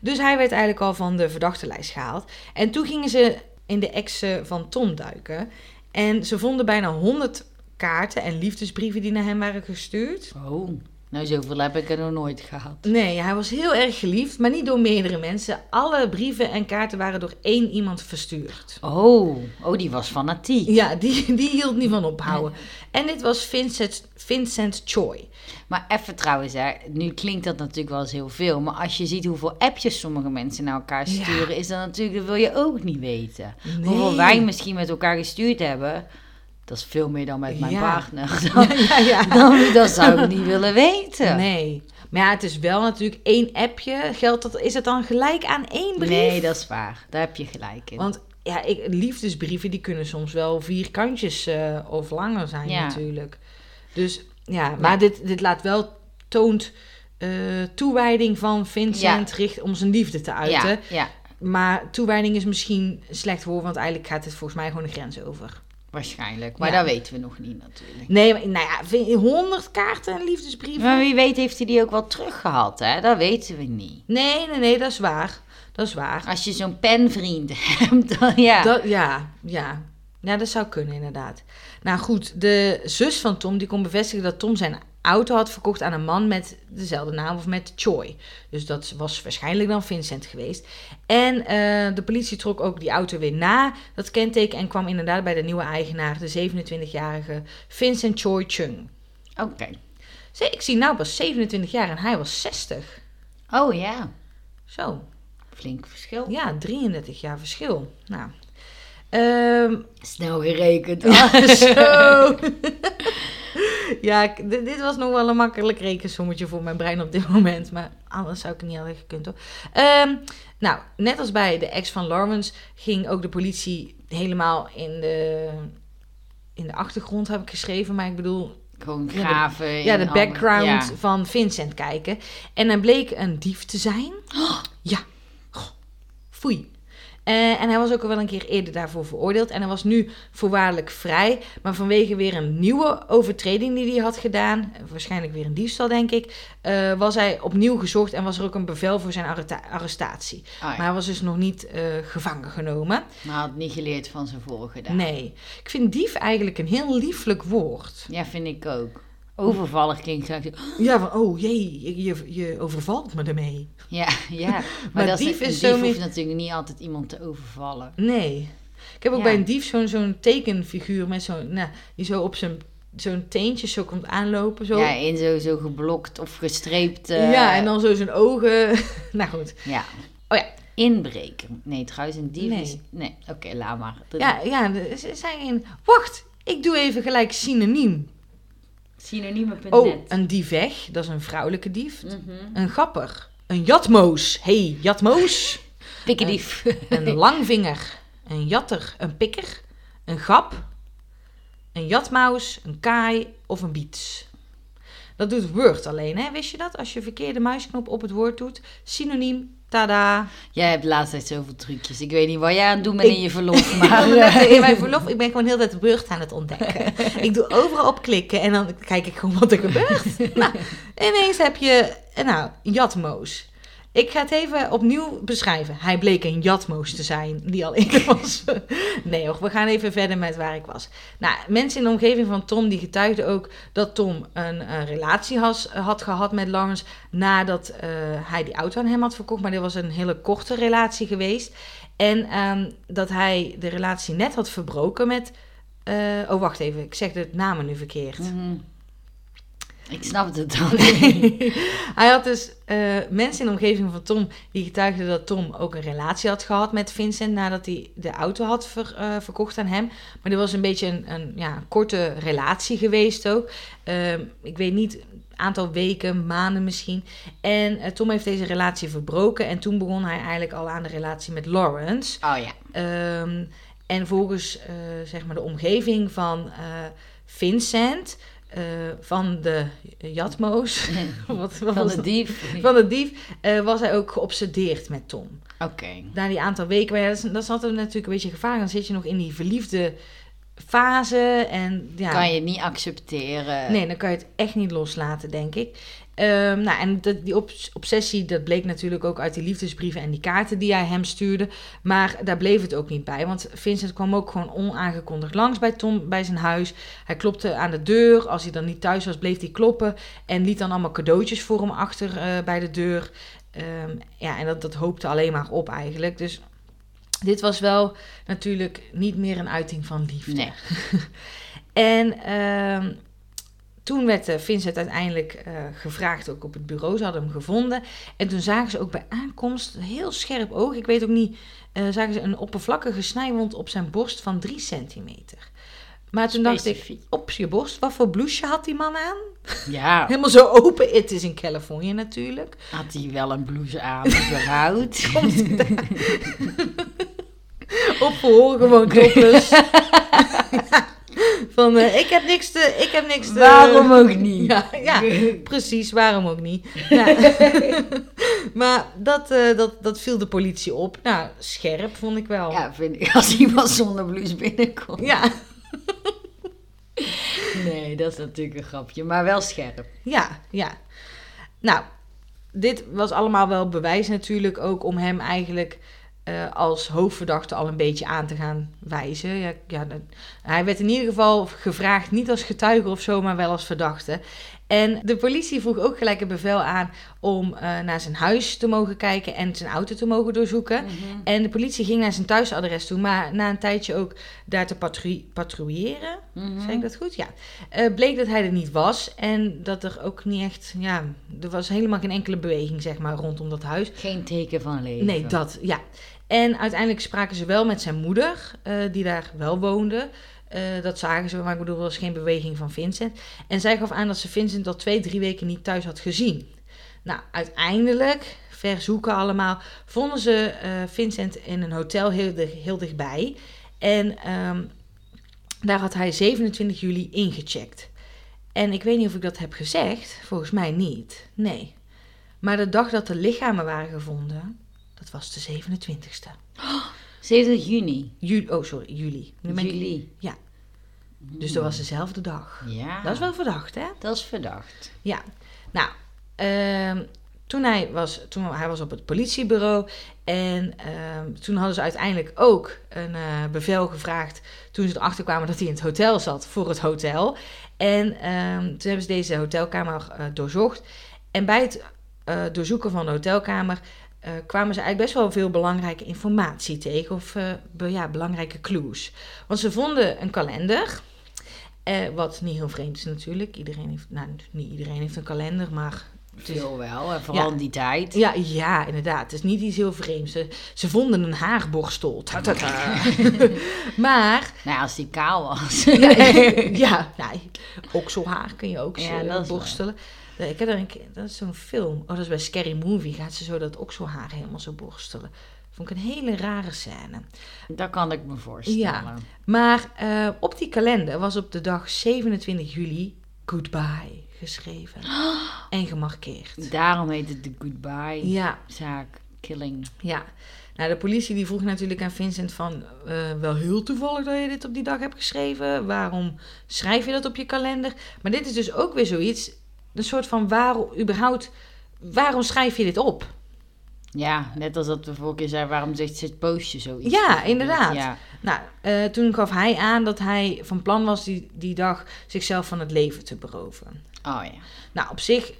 [0.00, 2.30] Dus hij werd eigenlijk al van de verdachtenlijst gehaald.
[2.54, 3.36] En toen gingen ze
[3.66, 5.50] in de exen van Tom duiken.
[5.90, 7.44] En ze vonden bijna 100
[7.76, 10.32] kaarten en liefdesbrieven die naar hem waren gestuurd.
[10.46, 10.70] oh.
[11.12, 12.76] Nou, zoveel heb ik er nog nooit gehad.
[12.82, 15.60] Nee, hij was heel erg geliefd, maar niet door meerdere mensen.
[15.70, 18.78] Alle brieven en kaarten waren door één iemand verstuurd.
[18.80, 20.68] Oh, oh die was fanatiek.
[20.68, 22.52] Ja, die, die hield niet van ophouden.
[22.90, 25.28] En dit was Vincent, Vincent Choi.
[25.68, 28.60] Maar even trouwens, hè, nu klinkt dat natuurlijk wel eens heel veel.
[28.60, 31.22] Maar als je ziet hoeveel appjes sommige mensen naar elkaar Ja.
[31.22, 33.54] sturen, is dat natuurlijk, dat wil je ook niet weten.
[33.62, 33.86] Nee.
[33.86, 36.06] Hoeveel wij misschien met elkaar gestuurd hebben,
[36.64, 37.80] dat is veel meer dan met mijn Ja.
[37.92, 38.40] partner.
[38.54, 39.22] Dan, Ja, ja.
[39.22, 41.36] dan, dat zou ik niet willen weten.
[41.36, 41.82] Nee.
[42.10, 44.10] Maar ja, het is wel natuurlijk één appje.
[44.12, 46.08] Geldt dat, is het dan gelijk aan één brief?
[46.10, 47.06] Nee, dat is waar.
[47.10, 47.96] Daar heb je gelijk in.
[47.96, 52.86] Want ja, ik, liefdesbrieven die kunnen soms wel vier kantjes eh, of langer zijn Ja.
[52.86, 53.38] natuurlijk.
[53.92, 55.96] Dus ja, maar Dit, dit laat wel
[56.28, 56.72] toont
[57.18, 57.28] eh,
[57.74, 60.68] toewijding van Vincent richt, om zijn liefde te uiten.
[60.68, 64.68] ja, ja, Maar toewijding is misschien een slecht woord, want eigenlijk gaat het volgens mij
[64.68, 65.61] gewoon de grens over.
[65.92, 66.58] Waarschijnlijk.
[66.58, 66.76] Maar Ja.
[66.82, 68.08] dat weten we nog niet natuurlijk.
[68.08, 70.82] Nee, maar, nou ja, vind je 100 kaarten en liefdesbrieven?
[70.82, 73.00] Maar wie weet heeft hij die ook wel teruggehad, hè?
[73.00, 74.02] Dat weten we niet.
[74.06, 75.40] Nee, nee, nee, dat is waar.
[75.72, 76.24] Dat is waar.
[76.26, 78.62] Als je zo'n penvriend hebt, dan ja.
[78.62, 79.82] Dat, ja, ja.
[80.20, 81.42] Ja, dat zou kunnen inderdaad.
[81.82, 85.82] Nou goed, de zus van Tom die kon bevestigen dat Tom zijn auto had verkocht
[85.82, 88.16] aan een man met dezelfde naam of met Choi.
[88.50, 90.66] Dus dat was waarschijnlijk dan Vincent geweest.
[91.06, 95.24] En eh, de politie trok ook die auto weer na, dat kenteken, en kwam inderdaad
[95.24, 98.88] bij de nieuwe eigenaar, de 27-jarige Vincent Choi Chung.
[99.40, 99.68] Oké.
[100.32, 103.00] Zie, Ik zie nou pas 27 jaar en hij was 60.
[103.50, 104.10] Oh ja,
[104.64, 105.04] Zo,
[105.54, 106.24] flink verschil.
[106.30, 107.92] ja, 33 jaar verschil.
[108.06, 108.30] Nou,
[109.08, 111.02] ehm, Snel gerekend.
[111.56, 112.36] Zo.
[114.00, 117.72] ja, dit, dit was nog wel een makkelijk rekensommetje voor mijn brein op dit moment.
[117.72, 119.34] Maar anders zou ik het niet hadden gekund hoor.
[119.72, 120.14] Ehm,
[120.58, 125.48] nou, net als bij de ex van Lawrence ging ook de politie helemaal in de,
[126.54, 127.94] in de achtergrond, heb ik geschreven.
[127.94, 129.66] Maar ik bedoel, Gewoon Ja, de- graven.
[129.84, 130.94] ja, de background Ja.
[130.98, 132.18] van Vincent kijken.
[132.54, 134.12] En hij bleek een dief te zijn.
[134.82, 134.98] Ja,
[135.50, 135.66] Goh,
[136.30, 136.70] foei.
[137.24, 139.50] Eh, en hij was ook al wel een keer eerder daarvoor veroordeeld.
[139.50, 141.40] En hij was nu voorwaardelijk vrij.
[141.62, 145.88] Maar vanwege weer een nieuwe overtreding die hij had gedaan, eh, waarschijnlijk weer een diefstal
[145.88, 149.26] denk ik, eh, was hij opnieuw gezocht en was er ook een bevel voor zijn
[149.70, 150.42] arrestatie.
[150.60, 150.66] Ja.
[150.66, 151.66] Maar hij was dus nog niet
[152.02, 153.04] gevangen genomen.
[153.22, 154.96] Maar hij had niet geleerd van zijn vorige dagen.
[154.96, 155.32] Nee.
[155.62, 158.06] Ik vind dief eigenlijk een heel lieflijk woord.
[158.08, 159.00] Ja, vind ik ook.
[159.36, 160.38] Overvallig klinkt zo-
[160.78, 163.68] Ja, van oh jee, je, je, je overvalt me ermee.
[163.88, 164.50] Ja, ja.
[164.50, 167.92] Maar, Maar dat dief is, een dief zo hoeft natuurlijk niet altijd iemand te overvallen.
[167.96, 168.48] Nee.
[168.96, 169.24] Ik heb ook Ja.
[169.24, 172.58] bij een dief zo'n zo'n tekenfiguur met zo'n, nou, die zo op zijn
[172.96, 174.66] zo'n teentje zo komt aanlopen.
[174.66, 174.78] Zo.
[174.78, 177.10] Ja, in zo, zo geblokt of gestreept.
[177.10, 178.78] eh, ja, en dan zo zijn ogen.
[179.12, 179.54] nou goed.
[179.64, 179.84] Ja.
[180.28, 180.46] Oh ja.
[180.74, 181.60] Inbreken.
[181.64, 182.62] Nee, trouwens, een dief Nee.
[182.62, 182.76] is...
[182.90, 183.96] Nee, oké, laat maar.
[184.18, 185.64] Ja, ja, er z- zijn geen...
[185.84, 188.08] Wacht, ik doe even gelijk synoniem.
[189.02, 189.72] Synoniemen.net.
[189.72, 192.02] Oh, een diefeg, dat is een vrouwelijke dief.
[192.02, 192.16] Mhm.
[192.54, 193.28] Een gapper.
[193.46, 194.38] Een jatmoos.
[194.42, 195.60] hey, jatmoos.
[196.04, 196.64] Pikkendief.
[196.88, 197.98] Een langvinger.
[198.28, 198.94] Een jatter.
[198.98, 199.60] Een pikker.
[200.04, 200.64] Een gap.
[201.72, 202.60] Een jatmaus.
[202.64, 204.26] Een kaai of een biets.
[205.16, 206.30] Dat doet Word alleen, hè?
[206.30, 206.76] Wist je dat?
[206.76, 208.60] Als je verkeerde muisknop op het woord doet.
[208.82, 209.61] Synoniem.
[209.72, 210.26] Tada.
[210.50, 212.00] Jij hebt de laatste tijd zoveel trucjes.
[212.00, 214.08] Ik weet niet wat jij aan het doen bent Ik- in je verlof, maar...
[214.48, 216.92] in mijn verlof, ik ben gewoon heel de Word aan het ontdekken.
[217.26, 220.04] Ik doe overal op klikken en dan kijk ik gewoon wat er gebeurt.
[220.34, 220.52] Nou,
[220.98, 221.92] ineens heb je,
[222.24, 223.50] nou, jatmoos.
[223.92, 225.76] Ik ga het even opnieuw beschrijven.
[225.78, 228.44] Hij bleek een jatmoos te zijn, die al eerder was.
[229.04, 230.88] Nee hoor, we gaan even verder met waar ik was.
[231.18, 235.38] Nou, mensen in de omgeving van Tom die getuigden ook dat Tom een, een relatie
[235.72, 237.88] had gehad met Lawrence nadat eh,
[238.22, 239.42] hij die auto aan hem had verkocht.
[239.42, 241.54] Maar dit was een hele korte relatie geweest.
[241.96, 245.32] En ehm, dat hij de relatie net had verbroken met...
[245.82, 245.94] eh,
[246.28, 248.18] oh, wacht even, ik zeg de namen nu verkeerd.
[248.18, 248.54] Mhm.
[249.92, 250.70] Ik snap het dan.
[252.00, 252.76] hij had dus eh,
[253.10, 256.72] mensen in de omgeving van Tom die getuigden dat Tom ook een relatie had gehad
[256.72, 259.86] met Vincent nadat hij de auto had ver- eh, verkocht aan hem.
[259.86, 263.50] Maar dit was een beetje een, een ja, korte relatie geweest ook.
[263.84, 264.98] Ehm, ik weet niet,
[265.36, 267.04] aantal weken, maanden misschien.
[267.40, 270.88] En eh, Tom heeft deze relatie verbroken en toen begon hij eigenlijk al aan de
[270.88, 272.18] relatie met Lawrence.
[272.24, 272.52] Oh ja.
[272.72, 273.44] Ehm,
[273.86, 274.58] en volgens
[275.04, 276.50] zeg maar de omgeving van
[277.24, 278.16] Vincent,
[278.54, 278.62] eh,
[279.00, 279.66] van de
[279.98, 280.90] Jatmo's,
[281.26, 282.60] wat, wat Van de dief.
[282.60, 285.40] van de dief, eh, was hij ook geobsedeerd met Tom.
[285.58, 286.02] Oké.
[286.14, 288.58] Na die aantal weken, maar ja, dat, is altijd natuurlijk een beetje gevaar.
[288.58, 289.94] Dan zit je nog in die verliefde
[290.66, 293.72] fase en ja, Kan je niet accepteren.
[293.72, 295.78] Nee, dan kan je het echt niet loslaten, denk ik.
[296.14, 300.10] Ehm, nou, en dat, die obs- obsessie, dat bleek natuurlijk ook uit die liefdesbrieven en
[300.10, 301.48] die kaarten die hij hem stuurde.
[301.82, 305.72] Maar daar bleef het ook niet bij, want Vincent kwam ook gewoon onaangekondigd langs bij
[305.72, 306.74] Tom bij zijn huis.
[307.04, 308.28] Hij klopte aan de deur.
[308.28, 309.94] Als hij dan niet thuis was, bleef hij kloppen.
[310.26, 313.10] En liet dan allemaal cadeautjes voor hem achter eh, bij de deur.
[313.50, 316.18] Ehm, ja, en dat, dat hoopte alleen maar op eigenlijk.
[316.18, 316.40] Dus
[317.24, 317.96] dit was wel
[318.26, 320.32] natuurlijk niet meer een uiting van liefde.
[320.32, 320.52] Nee.
[321.72, 322.92] En ehm,
[323.82, 326.96] toen werd eh, Vincent uiteindelijk eh, gevraagd, ook op het bureau.
[326.96, 327.82] Ze hadden hem gevonden.
[328.16, 331.36] En toen zagen ze ook bij aankomst, heel scherp oog, ik weet ook niet,
[331.72, 335.50] eh, zagen ze een oppervlakkige snijwond op zijn borst van 3 centimeter.
[336.10, 339.16] Maar toen dacht ik, op je borst, wat voor blouseje had die man aan?
[339.70, 340.88] Ja, Helemaal zo open.
[340.88, 342.56] Het is in Californië natuurlijk.
[342.70, 345.10] had hij wel een blouse aan, überhaupt.
[348.00, 349.50] Op verhoor gewoon topless.
[351.50, 352.76] Van, eh, ik heb niks te...
[352.78, 354.46] Ik heb niks te Waarom ook niet?
[354.46, 355.02] Ja, ja,
[355.44, 355.92] precies.
[355.92, 356.66] Waarom ook niet?
[356.88, 357.16] Ja.
[358.54, 360.98] maar dat, eh, dat, dat viel de politie op.
[361.02, 362.50] Nou, scherp vond ik wel.
[362.50, 365.00] Ja, vind ik, als iemand zonder blouse binnenkomt.
[365.00, 365.32] Ja,
[367.64, 369.86] Nee, dat is natuurlijk een grapje, maar wel scherp.
[370.02, 370.72] ja, ja.
[371.60, 371.82] Nou,
[372.52, 375.78] dit was allemaal wel bewijs natuurlijk ook om hem eigenlijk
[376.24, 379.30] eh, als hoofdverdachte al een beetje aan te gaan wijzen.
[379.30, 379.86] Ja, ja,
[380.42, 384.20] hij werd in ieder geval gevraagd, niet als getuige of zo, maar wel als verdachte.
[384.66, 388.66] En de politie vroeg ook gelijk een bevel aan om eh, naar zijn huis te
[388.66, 390.84] mogen kijken en zijn auto te mogen doorzoeken.
[391.24, 394.74] En de politie ging naar zijn thuisadres toe, maar na een tijdje ook daar te
[394.74, 396.18] patrou- patrouilleren.
[396.32, 396.60] Mhm.
[396.60, 397.14] Zeg ik dat goed?
[397.14, 397.26] Ja.
[397.68, 401.04] Eh, bleek dat hij er niet was en dat er ook niet echt, ja,
[401.42, 403.90] er was helemaal geen enkele beweging, zeg maar, rondom dat huis.
[403.94, 405.06] Geen teken van leven.
[405.06, 405.80] Nee, dat, ja.
[406.32, 410.08] En uiteindelijk spraken ze wel met zijn moeder, eh, die daar wel woonde.
[410.48, 413.20] Eh, dat zagen ze, maar ik bedoel, er was geen beweging van Vincent.
[413.48, 416.48] En zij gaf aan dat ze Vincent al twee, drie weken niet thuis had gezien.
[417.02, 423.36] Nou, uiteindelijk, verzoeken allemaal, vonden ze eh, Vincent in een hotel heel, heel dichtbij.
[423.78, 424.62] En ehm,
[425.60, 427.88] daar had hij 27 juli ingecheckt.
[428.52, 431.28] En ik weet niet of ik dat heb gezegd, volgens mij niet.
[431.34, 431.74] Nee.
[432.38, 434.61] Maar de dag dat de lichamen waren gevonden,
[435.12, 436.30] was de 27ste.
[437.20, 438.14] 7 juni.
[438.18, 439.34] Juli, oh, sorry, juli.
[439.40, 440.12] Juli.
[441.18, 442.64] Dus dat was dezelfde dag.
[442.66, 443.02] Ja.
[443.02, 443.86] Dat is wel verdacht, hè?
[443.98, 444.92] Dat is verdacht.
[445.02, 445.22] Ja.
[445.70, 445.88] Nou,
[446.34, 447.04] ehm,
[447.46, 449.88] toen hij was, toen hij was op het politiebureau
[450.24, 455.46] en ehm, toen hadden ze uiteindelijk ook een eh, bevel gevraagd toen ze erachter kwamen
[455.46, 457.36] dat hij in het hotel zat voor het hotel.
[457.76, 460.82] En ehm, toen hebben ze deze hotelkamer eh, doorzocht.
[461.30, 461.84] En bij het
[462.24, 463.80] eh, doorzoeken van de hotelkamer
[464.22, 467.14] eh, kwamen ze eigenlijk best wel veel belangrijke informatie tegen.
[467.14, 469.12] Of eh, be- ja, belangrijke clues.
[469.46, 471.00] Want ze vonden een kalender.
[471.82, 473.56] eh, wat niet heel vreemd is natuurlijk.
[473.56, 476.02] Iedereen heeft, nou niet iedereen heeft een kalender, maar...
[476.36, 477.50] Veel wel, en vooral Ja.
[477.52, 478.14] in die tijd.
[478.14, 479.22] ja, ja, inderdaad.
[479.22, 480.32] Het is niet iets heel vreemds.
[480.32, 482.22] Ze, ze vonden een haarborstel.
[482.22, 482.94] Ta, ta, ta.
[483.96, 485.84] maar, Nou ja, als die kaal was.
[486.04, 486.10] ja,
[486.72, 487.30] ja, ja,
[487.92, 489.96] okselhaar kun je ook Ja, borstelen.
[490.36, 492.00] Ik heb er een keer, dat is zo'n film.
[492.00, 493.12] Oh, dat is bij Scary Movie.
[493.14, 495.30] Gaat ze zo dat okselhaar helemaal zo borstelen.
[495.70, 497.20] Vond ik een hele rare scène.
[497.68, 498.78] Dat kan ik me voorstellen.
[498.80, 499.14] Ja.
[499.44, 503.14] Maar eh, op die kalender was op de dag 27 juli
[503.46, 505.00] goodbye geschreven.
[505.70, 506.70] En gemarkeerd.
[506.70, 509.06] Daarom heet het de goodbye Ja, zaak
[509.40, 509.88] killing.
[510.00, 510.24] Ja,
[510.74, 512.84] nou de politie die vroeg natuurlijk aan Vincent van...
[513.06, 515.86] eh, wel heel toevallig dat je dit op die dag hebt geschreven.
[515.86, 516.34] Waarom
[516.66, 517.92] schrijf je dat op je kalender?
[518.22, 519.50] Maar dit is dus ook weer zoiets...
[519.94, 521.50] Een soort van waarom überhaupt...
[521.98, 523.26] Waarom schrijf je dit op?
[524.10, 527.14] Ja, net als dat we vorige keer zeiden, waarom zegt ze het postje zoiets?
[527.14, 527.94] Ja, inderdaad.
[527.94, 528.16] Ja.
[528.40, 532.66] Nou, eh, toen gaf hij aan dat hij van plan was die, die dag zichzelf
[532.66, 534.04] van het leven te beroven.
[534.26, 534.60] Oh ja.
[534.92, 535.52] Nou, op zich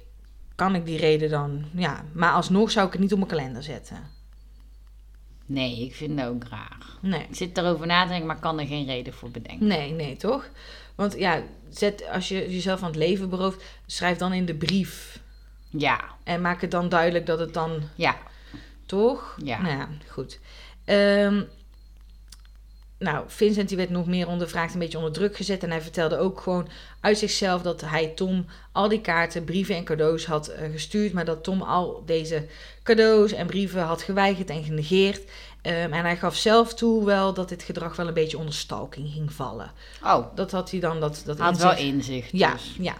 [0.55, 1.65] kan ik die reden dan...
[1.75, 3.97] Ja, maar alsnog zou ik het niet op mijn kalender zetten.
[5.45, 6.77] Nee, ik vind dat ook raar.
[6.99, 7.25] Nee.
[7.29, 9.67] Ik zit erover na te denken, maar kan er geen reden voor bedenken.
[9.67, 10.49] Nee, nee, toch?
[10.95, 11.41] Want ja,
[11.77, 15.21] zet, als je jezelf van het leven berooft, schrijf dan in de brief.
[15.69, 18.17] Ja, En maak het dan duidelijk dat het dan, ja.
[18.85, 19.37] toch?
[19.43, 19.61] Ja.
[19.61, 20.39] Nou ja, goed.
[20.85, 21.41] Ehm,
[23.03, 25.63] nou, Vincent die werd nog meer ondervraagd, een beetje onder druk gezet.
[25.63, 29.83] En hij vertelde ook gewoon uit zichzelf dat hij Tom al die kaarten, brieven en
[29.83, 31.13] cadeaus had eh, gestuurd.
[31.13, 32.47] Maar dat Tom al deze
[32.83, 35.21] cadeaus en brieven had geweigerd en genegeerd.
[35.63, 39.09] Ehm, en hij gaf zelf toe wel dat dit gedrag wel een beetje onder stalking
[39.13, 39.71] ging vallen.
[40.03, 42.29] Oh, Dat had hij dan, dat, dat had wel inzicht.
[42.31, 42.75] Ja, dus.
[42.79, 42.93] ja.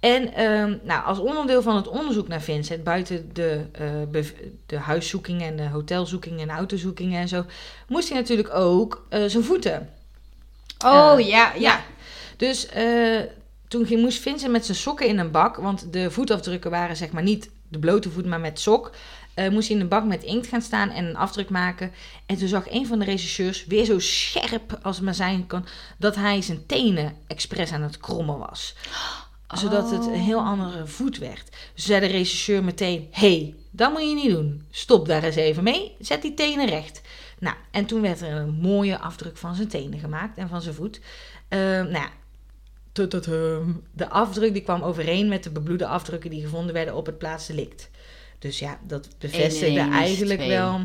[0.00, 4.24] En ehm, nou, als onderdeel van het onderzoek naar Vincent, buiten de, eh,
[4.66, 7.44] de huiszoekingen en de hotelzoekingen en autozoekingen en zo,
[7.88, 9.90] moest hij natuurlijk ook eh, zijn voeten.
[10.84, 11.80] Oh, Eh, ja, ja.
[12.36, 12.68] Dus
[13.68, 17.10] toen ging, moest Vincent met zijn sokken in een bak, want de voetafdrukken waren zeg
[17.10, 18.90] maar niet de blote voet, maar met sok.
[19.36, 21.92] Eh, moest hij in een bak met inkt gaan staan en een afdruk maken.
[22.26, 25.66] En toen zag een van de regisseurs weer zo scherp als het maar zijn kan,
[25.98, 28.74] dat hij zijn tenen expres aan het krommen was.
[29.54, 31.56] Zodat het een heel andere voet werd.
[31.74, 34.66] Dus zei de regisseur meteen: hey, dat moet je niet doen.
[34.70, 35.96] Stop daar eens even mee.
[36.00, 37.00] Zet die tenen recht.
[37.38, 40.74] Nou, en toen werd er een mooie afdruk van zijn tenen gemaakt en van zijn
[40.74, 41.00] voet.
[41.48, 42.10] Eh, nou ja,
[42.92, 43.82] tututum.
[43.92, 47.90] de afdruk die kwam overeen met de bebloede afdrukken die gevonden werden op het plaatsdelict.
[48.46, 50.50] Dus ja, dat bevestigde eigenlijk twee.
[50.50, 50.80] wel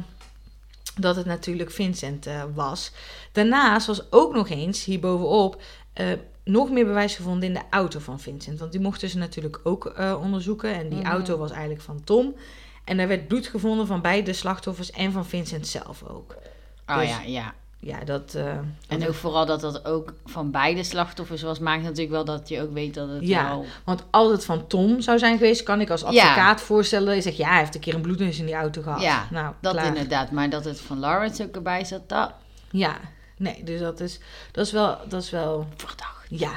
[0.95, 2.91] dat het natuurlijk Vincent eh, was.
[3.32, 5.62] Daarnaast was ook nog eens hierbovenop
[5.93, 6.08] eh
[6.43, 8.60] nog meer bewijs gevonden in de auto van Vincent.
[8.60, 10.74] Want die mochten ze natuurlijk ook eh, onderzoeken.
[10.74, 11.08] En die Mhm.
[11.12, 12.36] auto was eigenlijk van Tom.
[12.86, 16.36] En daar werd bloed gevonden van beide slachtoffers en van Vincent zelf ook.
[16.88, 17.54] Oh Dus- ja, ja.
[17.84, 18.34] Ja, dat...
[18.36, 18.46] eh,
[18.88, 22.50] En dat- ook vooral dat dat ook van beide slachtoffers was, maakt natuurlijk wel dat
[22.50, 23.48] je ook weet dat het Ja.
[23.48, 23.65] wel...
[23.84, 27.38] Want als het van Tom zou zijn geweest, kan ik als advocaat voorstellen je zegt,
[27.38, 29.02] ja, hij heeft een keer een bloedneus in die auto gehad.
[29.02, 29.86] Ja, nou, Dat klaar.
[29.86, 32.32] inderdaad, maar dat het van Lawrence ook erbij zat, dat
[32.72, 32.98] Ja,
[33.38, 34.20] nee, dus dat is,
[34.52, 36.26] dat is wel, dat is wel, verdacht.
[36.30, 36.52] ja.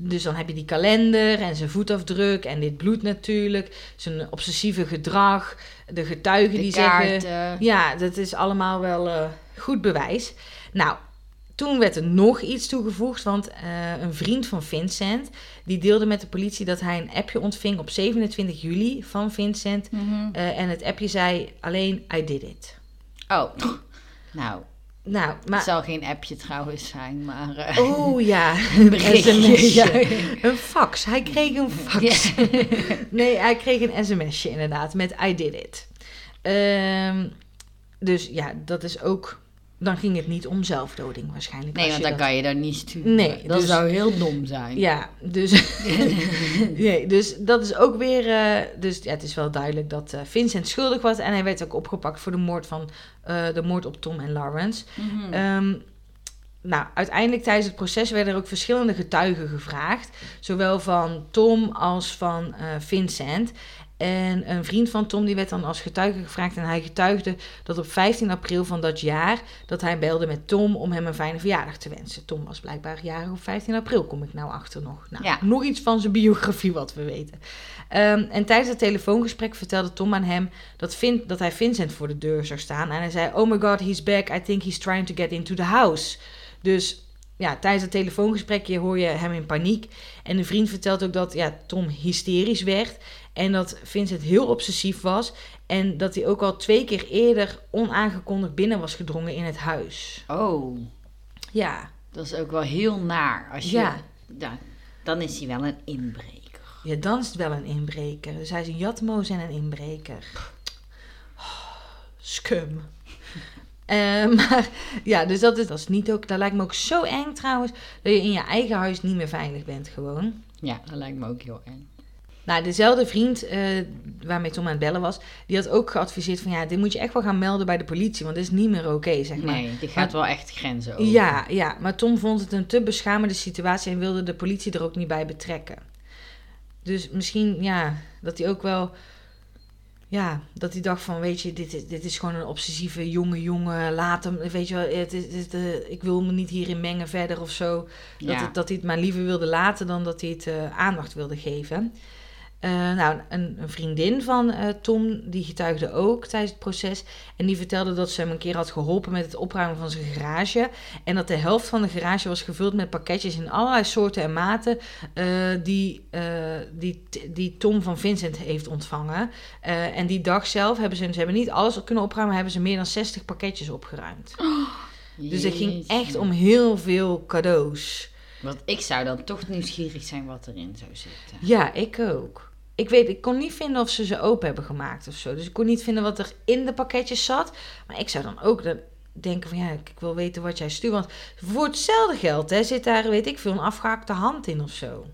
[0.00, 4.86] Dus dan heb je die kalender en zijn voetafdruk en dit bloed natuurlijk, zijn obsessieve
[4.86, 5.56] gedrag,
[5.92, 7.56] de getuigen De die zeggen, kaarten.
[7.64, 9.24] ja, dat is allemaal wel eh,
[9.56, 10.32] goed bewijs.
[10.72, 10.96] Nou,
[11.54, 15.30] toen werd er nog iets toegevoegd, want eh, een vriend van Vincent,
[15.64, 19.90] die deelde met de politie dat hij een appje ontving op 27 juli van Vincent.
[19.90, 20.28] Mhm.
[20.32, 22.76] Eh, en het appje zei alleen, I did it.
[23.28, 23.54] Oh,
[24.32, 24.62] nou,
[25.02, 25.62] Nou, het maar...
[25.62, 27.56] zal geen appje trouwens zijn, maar...
[27.56, 29.74] eh, Oh ja, een sms'je.
[29.74, 29.92] Ja.
[30.50, 31.04] Een fax.
[31.04, 32.32] Hij kreeg een fax.
[33.10, 35.88] Nee, hij kreeg een sms'je inderdaad met I did it.
[36.42, 37.28] Ehm,
[37.98, 39.40] dus ja, dat is ook...
[39.80, 41.76] Dan ging het niet om zelfdoding waarschijnlijk.
[41.76, 43.14] Nee, want dan dat- kan je daar niet sturen.
[43.14, 44.78] Nee, dat dus- zou heel dom zijn.
[44.78, 45.80] Ja, dus,
[46.76, 48.28] nee, dus dat is ook weer...
[48.28, 51.18] eh, dus ja, het is wel duidelijk dat eh, Vincent schuldig was.
[51.18, 52.88] En hij werd ook opgepakt voor de moord, van,
[53.22, 54.84] eh, de moord op Tom en Lawrence.
[54.94, 55.32] Mhm.
[55.32, 55.74] Ehm,
[56.62, 60.10] nou, uiteindelijk tijdens het proces werden er ook verschillende getuigen gevraagd.
[60.40, 63.52] Zowel van Tom als van Vincent.
[63.98, 66.56] En een vriend van Tom die werd dan als getuige gevraagd.
[66.56, 69.40] En hij getuigde dat op 15 april van dat jaar...
[69.66, 72.24] dat hij belde met Tom om hem een fijne verjaardag te wensen.
[72.24, 75.06] Tom was blijkbaar jarig op 15 april, kom ik nou achter nog.
[75.10, 75.38] Nou, Ja.
[75.40, 77.40] nog iets van zijn biografie wat we weten.
[77.88, 82.08] Ehm, en tijdens het telefoongesprek vertelde Tom aan hem dat, Vin, dat hij Vincent voor
[82.08, 82.90] de deur zou staan.
[82.90, 84.30] En hij zei, oh my god, he's back.
[84.30, 86.18] I think he's trying to get into the house.
[86.62, 87.02] Dus
[87.36, 89.86] ja, tijdens het telefoongesprekje hoor je hem in paniek.
[90.22, 92.96] En de vriend vertelt ook dat ja, Tom hysterisch werd.
[93.38, 95.32] En dat Vincent heel obsessief was.
[95.66, 100.24] En dat hij ook al twee keer eerder onaangekondigd binnen was gedrongen in het huis.
[100.28, 100.78] Oh,
[101.52, 103.50] Ja, dat is ook wel heel naar.
[103.52, 103.96] Als je, Ja.
[104.38, 104.58] ja,
[105.04, 106.60] dan is hij wel een inbreker.
[106.82, 108.34] ja, dan is het wel een inbreker.
[108.34, 110.24] Dus hij is een jatmoos en een inbreker.
[111.36, 111.76] Oh,
[112.20, 112.80] Scum.
[113.88, 114.68] Eh, maar
[115.04, 116.28] ja, dus dat is, dat is niet ook.
[116.28, 117.72] Dat lijkt me ook zo eng trouwens.
[118.02, 120.42] Dat je in je eigen huis niet meer veilig bent gewoon.
[120.60, 121.88] Ja, dat lijkt me ook heel eng.
[122.48, 123.60] Nou, dezelfde vriend eh,
[124.22, 126.98] waarmee Tom aan het bellen was, die had ook geadviseerd van ja, dit moet je
[126.98, 129.54] echt wel gaan melden bij de politie, want dit is niet meer oké, zeg maar.
[129.54, 131.04] Nee, die gaat wel echt grenzen over.
[131.04, 134.82] Ja, ja, maar Tom vond het een te beschamende situatie en wilde de politie er
[134.82, 135.76] ook niet bij betrekken.
[136.82, 138.90] Dus misschien, ja, dat hij ook wel,
[140.08, 143.42] ja, dat hij dacht van, weet je, dit is, dit is gewoon een obsessieve jonge
[143.42, 146.50] jongen, laat hem, weet je wel, het is, het is de, ik wil me niet
[146.50, 147.76] hierin mengen verder of zo.
[147.76, 148.44] Dat, Ja.
[148.44, 151.36] het, dat hij het maar liever wilde laten dan dat hij het eh, aandacht wilde
[151.36, 151.92] geven.
[152.60, 157.04] Eh, nou, een, een vriendin van eh, Tom, die getuigde ook tijdens het proces.
[157.36, 160.04] En die vertelde dat ze hem een keer had geholpen met het opruimen van zijn
[160.04, 160.70] garage.
[161.04, 164.32] En dat de helft van de garage was gevuld met pakketjes in allerlei soorten en
[164.32, 164.78] maten.
[165.14, 165.26] eh,
[165.62, 166.22] die, eh,
[166.72, 169.30] die, die Tom van Vincent heeft ontvangen.
[169.60, 172.60] Eh, en die dag zelf hebben ze, ze hebben niet alles kunnen opruimen, hebben ze
[172.60, 174.34] meer dan 60 pakketjes opgeruimd.
[175.16, 178.10] Dus het ging echt om heel veel cadeaus.
[178.40, 181.36] Want ik zou dan toch nieuwsgierig zijn wat erin zou zitten.
[181.40, 182.47] Ja, ik ook.
[182.78, 185.34] Ik weet, ik kon niet vinden of ze ze open hebben gemaakt of zo.
[185.34, 187.52] Dus ik kon niet vinden wat er in de pakketjes zat.
[187.86, 188.78] Maar ik zou dan ook dan
[189.12, 190.92] denken van ja, ik wil weten wat jij stuurt.
[190.92, 191.06] Want
[191.44, 195.06] voor hetzelfde geld hè, zit daar, weet ik veel, een afgehaakte hand in of zo.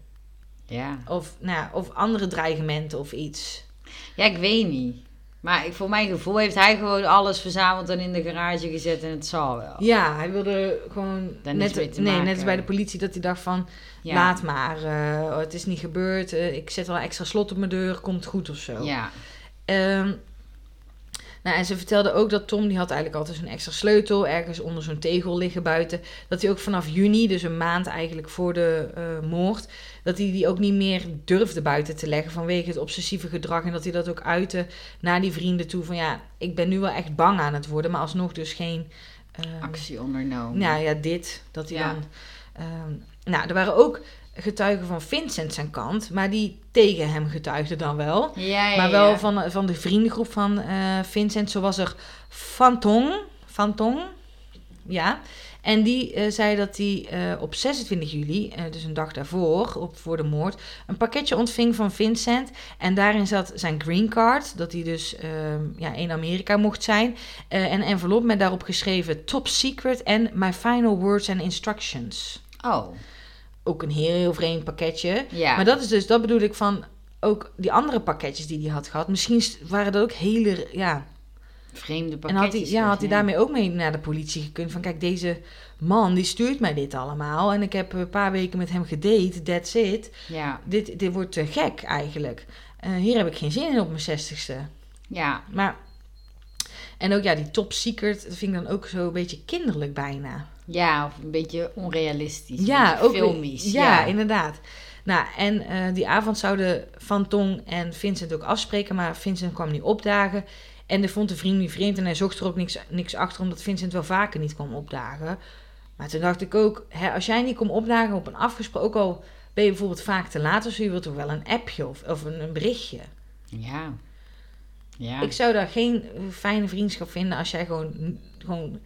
[0.67, 0.99] Ja.
[1.09, 3.65] Of, nou, ja, of andere dreigementen of iets.
[4.17, 4.97] Ja, ik weet niet.
[5.45, 9.03] Maar ik- voor mijn gevoel heeft hij gewoon alles verzameld en in de garage gezet
[9.03, 9.75] en het zal wel.
[9.79, 12.35] Ja, hij wilde gewoon Daar net, nee, net maken.
[12.35, 13.69] als bij de politie dat hij dacht van
[14.03, 14.15] Ja.
[14.15, 16.33] laat maar, eh, het is niet gebeurd.
[16.33, 18.83] eh, ik zet wel een extra slot op mijn deur, komt goed of zo.
[18.83, 19.11] Ja.
[19.65, 20.11] Ehm,
[21.43, 24.61] Nou, en ze vertelde ook dat Tom, die had eigenlijk altijd zo'n extra sleutel ergens
[24.61, 26.01] onder zo'n tegel liggen buiten.
[26.29, 29.69] Dat hij ook vanaf juni, dus een maand eigenlijk voor de eh, moord,
[30.05, 33.65] dat hij die ook niet meer durfde buiten te leggen vanwege het obsessieve gedrag.
[33.65, 34.67] En dat hij dat ook uitte
[35.01, 37.91] naar die vrienden toe van ja, ik ben nu wel echt bang aan het worden,
[37.91, 38.91] maar alsnog dus geen...
[39.33, 40.59] ehm, Actie ondernomen.
[40.59, 41.43] nou ja, dit.
[41.51, 41.93] Dat hij Ja.
[41.93, 42.05] dan.
[42.53, 42.93] ehm,
[43.25, 44.01] nou, er waren ook
[44.37, 48.33] getuigen van Vincent zijn kant, maar die tegen hem getuigden dan wel.
[48.39, 49.19] Ja, ja, maar wel ja.
[49.19, 51.51] van, van de vriendengroep van eh, Vincent.
[51.51, 51.95] Zo was er
[52.29, 53.15] Fantong.
[53.47, 54.01] Fantong.
[54.87, 55.21] Ja.
[55.65, 59.75] En die eh, zei dat hij eh, op 26 juli, eh, dus een dag daarvoor,
[59.75, 62.51] op, voor de moord, een pakketje ontving van Vincent.
[62.79, 67.17] En daarin zat zijn green card, dat hij dus ehm, ja, in Amerika mocht zijn.
[67.49, 72.43] En een envelop met daarop geschreven top secret en my final words and instructions.
[72.65, 72.87] Oh,
[73.63, 75.27] Ook een heel, heel vreemd pakketje.
[75.31, 75.57] ja.
[75.57, 76.85] Maar dat is dus, dat bedoel ik van
[77.21, 79.09] ook die andere pakketjes die hij had gehad.
[79.09, 81.07] Misschien waren dat ook hele, ja.
[81.79, 82.43] Vreemde En pakketjes.
[82.43, 83.15] had hij, ja, had hij ja.
[83.15, 84.73] daarmee ook mee naar de politie gekund.
[84.73, 85.41] Van kijk, deze
[85.79, 87.53] man die stuurt mij dit allemaal.
[87.53, 90.11] En ik heb een paar weken met hem gedate, that's it.
[90.29, 92.47] Ja, Dit, dit wordt te gek eigenlijk.
[92.81, 94.57] Eh, hier heb ik geen zin in op mijn zestigste.
[95.09, 95.43] ja.
[95.51, 95.77] Maar,
[96.99, 99.95] en ook ja, die top secret, dat vind ik dan ook zo een beetje kinderlijk
[99.95, 100.49] bijna.
[100.65, 102.67] Ja, of een beetje onrealistisch.
[102.67, 103.73] Ja, ook filmisch.
[103.73, 104.61] Ja, inderdaad.
[105.05, 109.71] Nou, en eh, die avond zouden Van Tong en Vincent ook afspreken, maar Vincent kwam
[109.71, 110.45] niet opdagen.
[110.87, 113.43] En dat vond de vriend niet vreemd en hij zocht er ook niks, niks achter,
[113.43, 115.39] omdat Vincent wel vaker niet kwam opdagen.
[115.97, 118.95] Maar toen dacht ik ook, hè, als jij niet komt opdagen op een afgesproken, ook
[118.97, 122.03] al ben je bijvoorbeeld vaak te laat zo, je wilt toch wel een appje of,
[122.03, 122.99] of een, een berichtje.
[123.45, 123.93] Ja.
[124.99, 125.23] Ja.
[125.23, 128.81] Ik zou daar geen fijne vriendschap vinden als jij gewoon, gewoon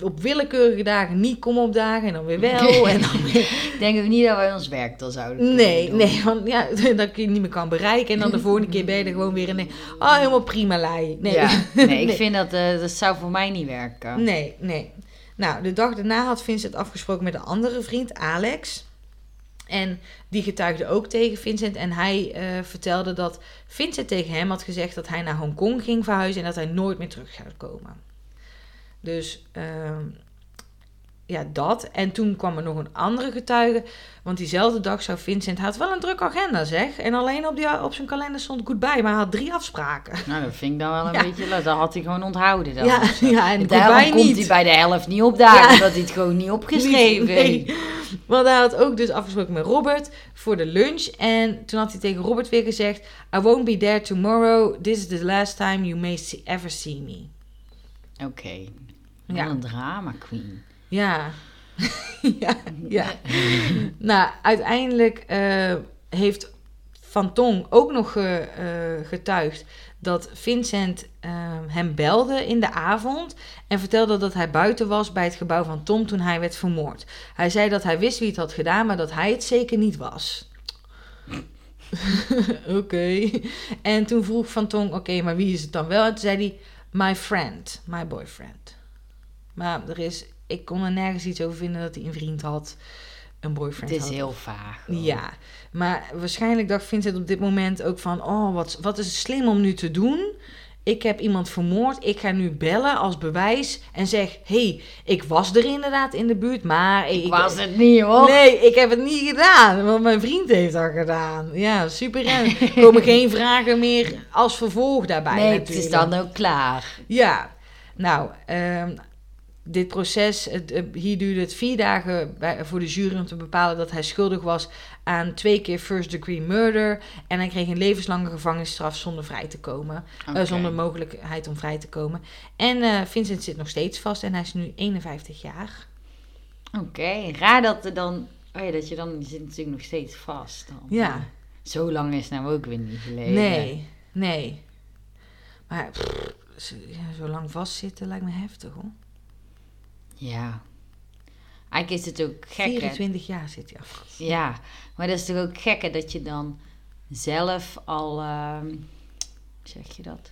[0.00, 2.88] op willekeurige dagen niet komt opdagen en dan weer wel.
[2.88, 5.96] en dan weer Ik denk ook niet dat wij ons werk dan zouden Nee, doen.
[5.96, 8.14] nee, want ja, dat je niet meer kan bereiken.
[8.14, 9.70] En dan de volgende keer ben je er gewoon weer in.
[9.98, 11.16] Oh, helemaal prima, Lai.
[11.20, 11.50] Nee, Ja.
[11.74, 14.22] Nee, ik vind dat, eh, dat zou voor mij niet werken.
[14.24, 14.90] nee, nee.
[15.36, 18.84] Nou, de dag daarna had Vincent afgesproken met een andere vriend, Alex.
[19.66, 21.76] En die getuigde ook tegen Vincent.
[21.76, 26.04] En hij eh, vertelde dat Vincent tegen hem had gezegd dat hij naar Hongkong ging
[26.04, 28.10] verhuizen en dat hij nooit meer terug zou komen.
[29.02, 30.04] Dus ehm,
[31.26, 31.88] ja, dat.
[31.92, 33.84] En toen kwam er nog een andere getuige.
[34.22, 35.58] Want diezelfde dag zou Vincent...
[35.58, 36.98] Hij had wel een drukke agenda, zeg.
[36.98, 39.02] En alleen op, die, op zijn kalender stond goodbye.
[39.02, 40.18] Maar hij had drie afspraken.
[40.26, 41.22] Nou, dat vind ik dan wel een Ja.
[41.22, 41.48] beetje...
[41.48, 42.84] Dat had hij gewoon onthouden dan.
[42.86, 43.00] Ja,
[43.52, 44.36] en Daarom komt niet.
[44.38, 45.66] hij bij de helft niet opdagen.
[45.68, 45.72] Ja.
[45.72, 47.66] Omdat hij het gewoon niet opgeschreven Nee, heeft.
[47.66, 47.76] nee.
[48.26, 51.02] Want hij had ook dus afgesproken met Robert voor de lunch.
[51.06, 53.06] En toen had hij tegen Robert weer gezegd...
[53.36, 54.74] I won't be there tomorrow.
[54.82, 57.20] This is the last time you may see- ever see me.
[58.26, 58.64] Oké.
[59.34, 59.44] Ja.
[59.44, 60.62] Wat een drama queen.
[60.88, 61.30] Ja.
[62.40, 62.56] ja,
[62.88, 63.06] ja.
[63.98, 65.74] nou, uiteindelijk eh,
[66.08, 66.50] heeft
[67.00, 69.64] Van Tong ook nog ge- eh, getuigd
[69.98, 71.30] dat Vincent eh,
[71.66, 73.34] hem belde in de avond
[73.68, 77.06] en vertelde dat hij buiten was bij het gebouw van Tom toen hij werd vermoord.
[77.34, 79.96] Hij zei dat hij wist wie het had gedaan, maar dat hij het zeker niet
[79.96, 80.50] was.
[82.78, 83.30] Oké.
[83.82, 86.04] En toen vroeg Van Tong, oké, maar wie is het dan wel?
[86.04, 86.58] En toen zei hij,
[86.90, 88.76] my friend, my boyfriend.
[89.54, 92.76] Maar er is, ik kon er nergens iets over vinden dat hij een vriend had,
[93.40, 94.10] een Het boyfriend is had.
[94.10, 94.86] heel vaag.
[94.86, 94.96] hoor.
[94.96, 95.30] Ja,
[95.72, 98.24] maar waarschijnlijk dacht Vincent op dit moment ook van...
[98.24, 100.32] oh, wat, wat is het slim om nu te doen?
[100.84, 103.80] Ik heb iemand vermoord, ik ga nu bellen als bewijs...
[103.92, 107.10] en zeg, hey, ik was er inderdaad in de buurt, maar...
[107.10, 108.28] Ik was het niet hoor.
[108.28, 111.50] Nee, ik heb het niet gedaan, want mijn vriend heeft dat gedaan.
[111.52, 112.26] Ja, super.
[112.26, 116.98] Er komen geen vragen meer als vervolg daarbij Nee, het is dan ook klaar.
[117.06, 117.50] Ja,
[117.96, 118.96] nou, ehm,
[119.62, 123.36] dit proces, het, eh, hier duurde het vier dagen bij, voor de jury om te
[123.36, 124.68] bepalen dat hij schuldig was
[125.02, 127.02] aan twee keer first degree murder.
[127.26, 130.04] En hij kreeg een levenslange gevangenisstraf zonder vrij te komen.
[130.34, 132.22] eh, zonder mogelijkheid om vrij te komen.
[132.56, 135.86] En eh, Vincent zit nog steeds vast en hij is nu 51 jaar.
[136.80, 138.28] Oké, raar dat er dan...
[138.56, 139.16] Oh ja, dat je dan...
[139.18, 140.86] Je zit natuurlijk nog steeds vast dan.
[140.88, 141.28] Ja,
[141.62, 143.32] Zo lang is het nou ook weer niet geleden.
[143.32, 144.62] nee, nee.
[145.68, 146.34] Maar pff,
[147.18, 148.90] zo lang vastzitten lijkt me heftig hoor.
[150.30, 150.60] Ja.
[151.68, 152.78] Eigenlijk is het ook gek, hè?
[152.78, 154.04] 24 jaar zit hij af.
[154.18, 154.60] Ja,
[154.96, 156.58] maar dat is toch ook gek, hè, dat je dan
[157.10, 158.20] zelf al...
[158.20, 158.74] ehm,
[159.62, 160.30] zeg je dat?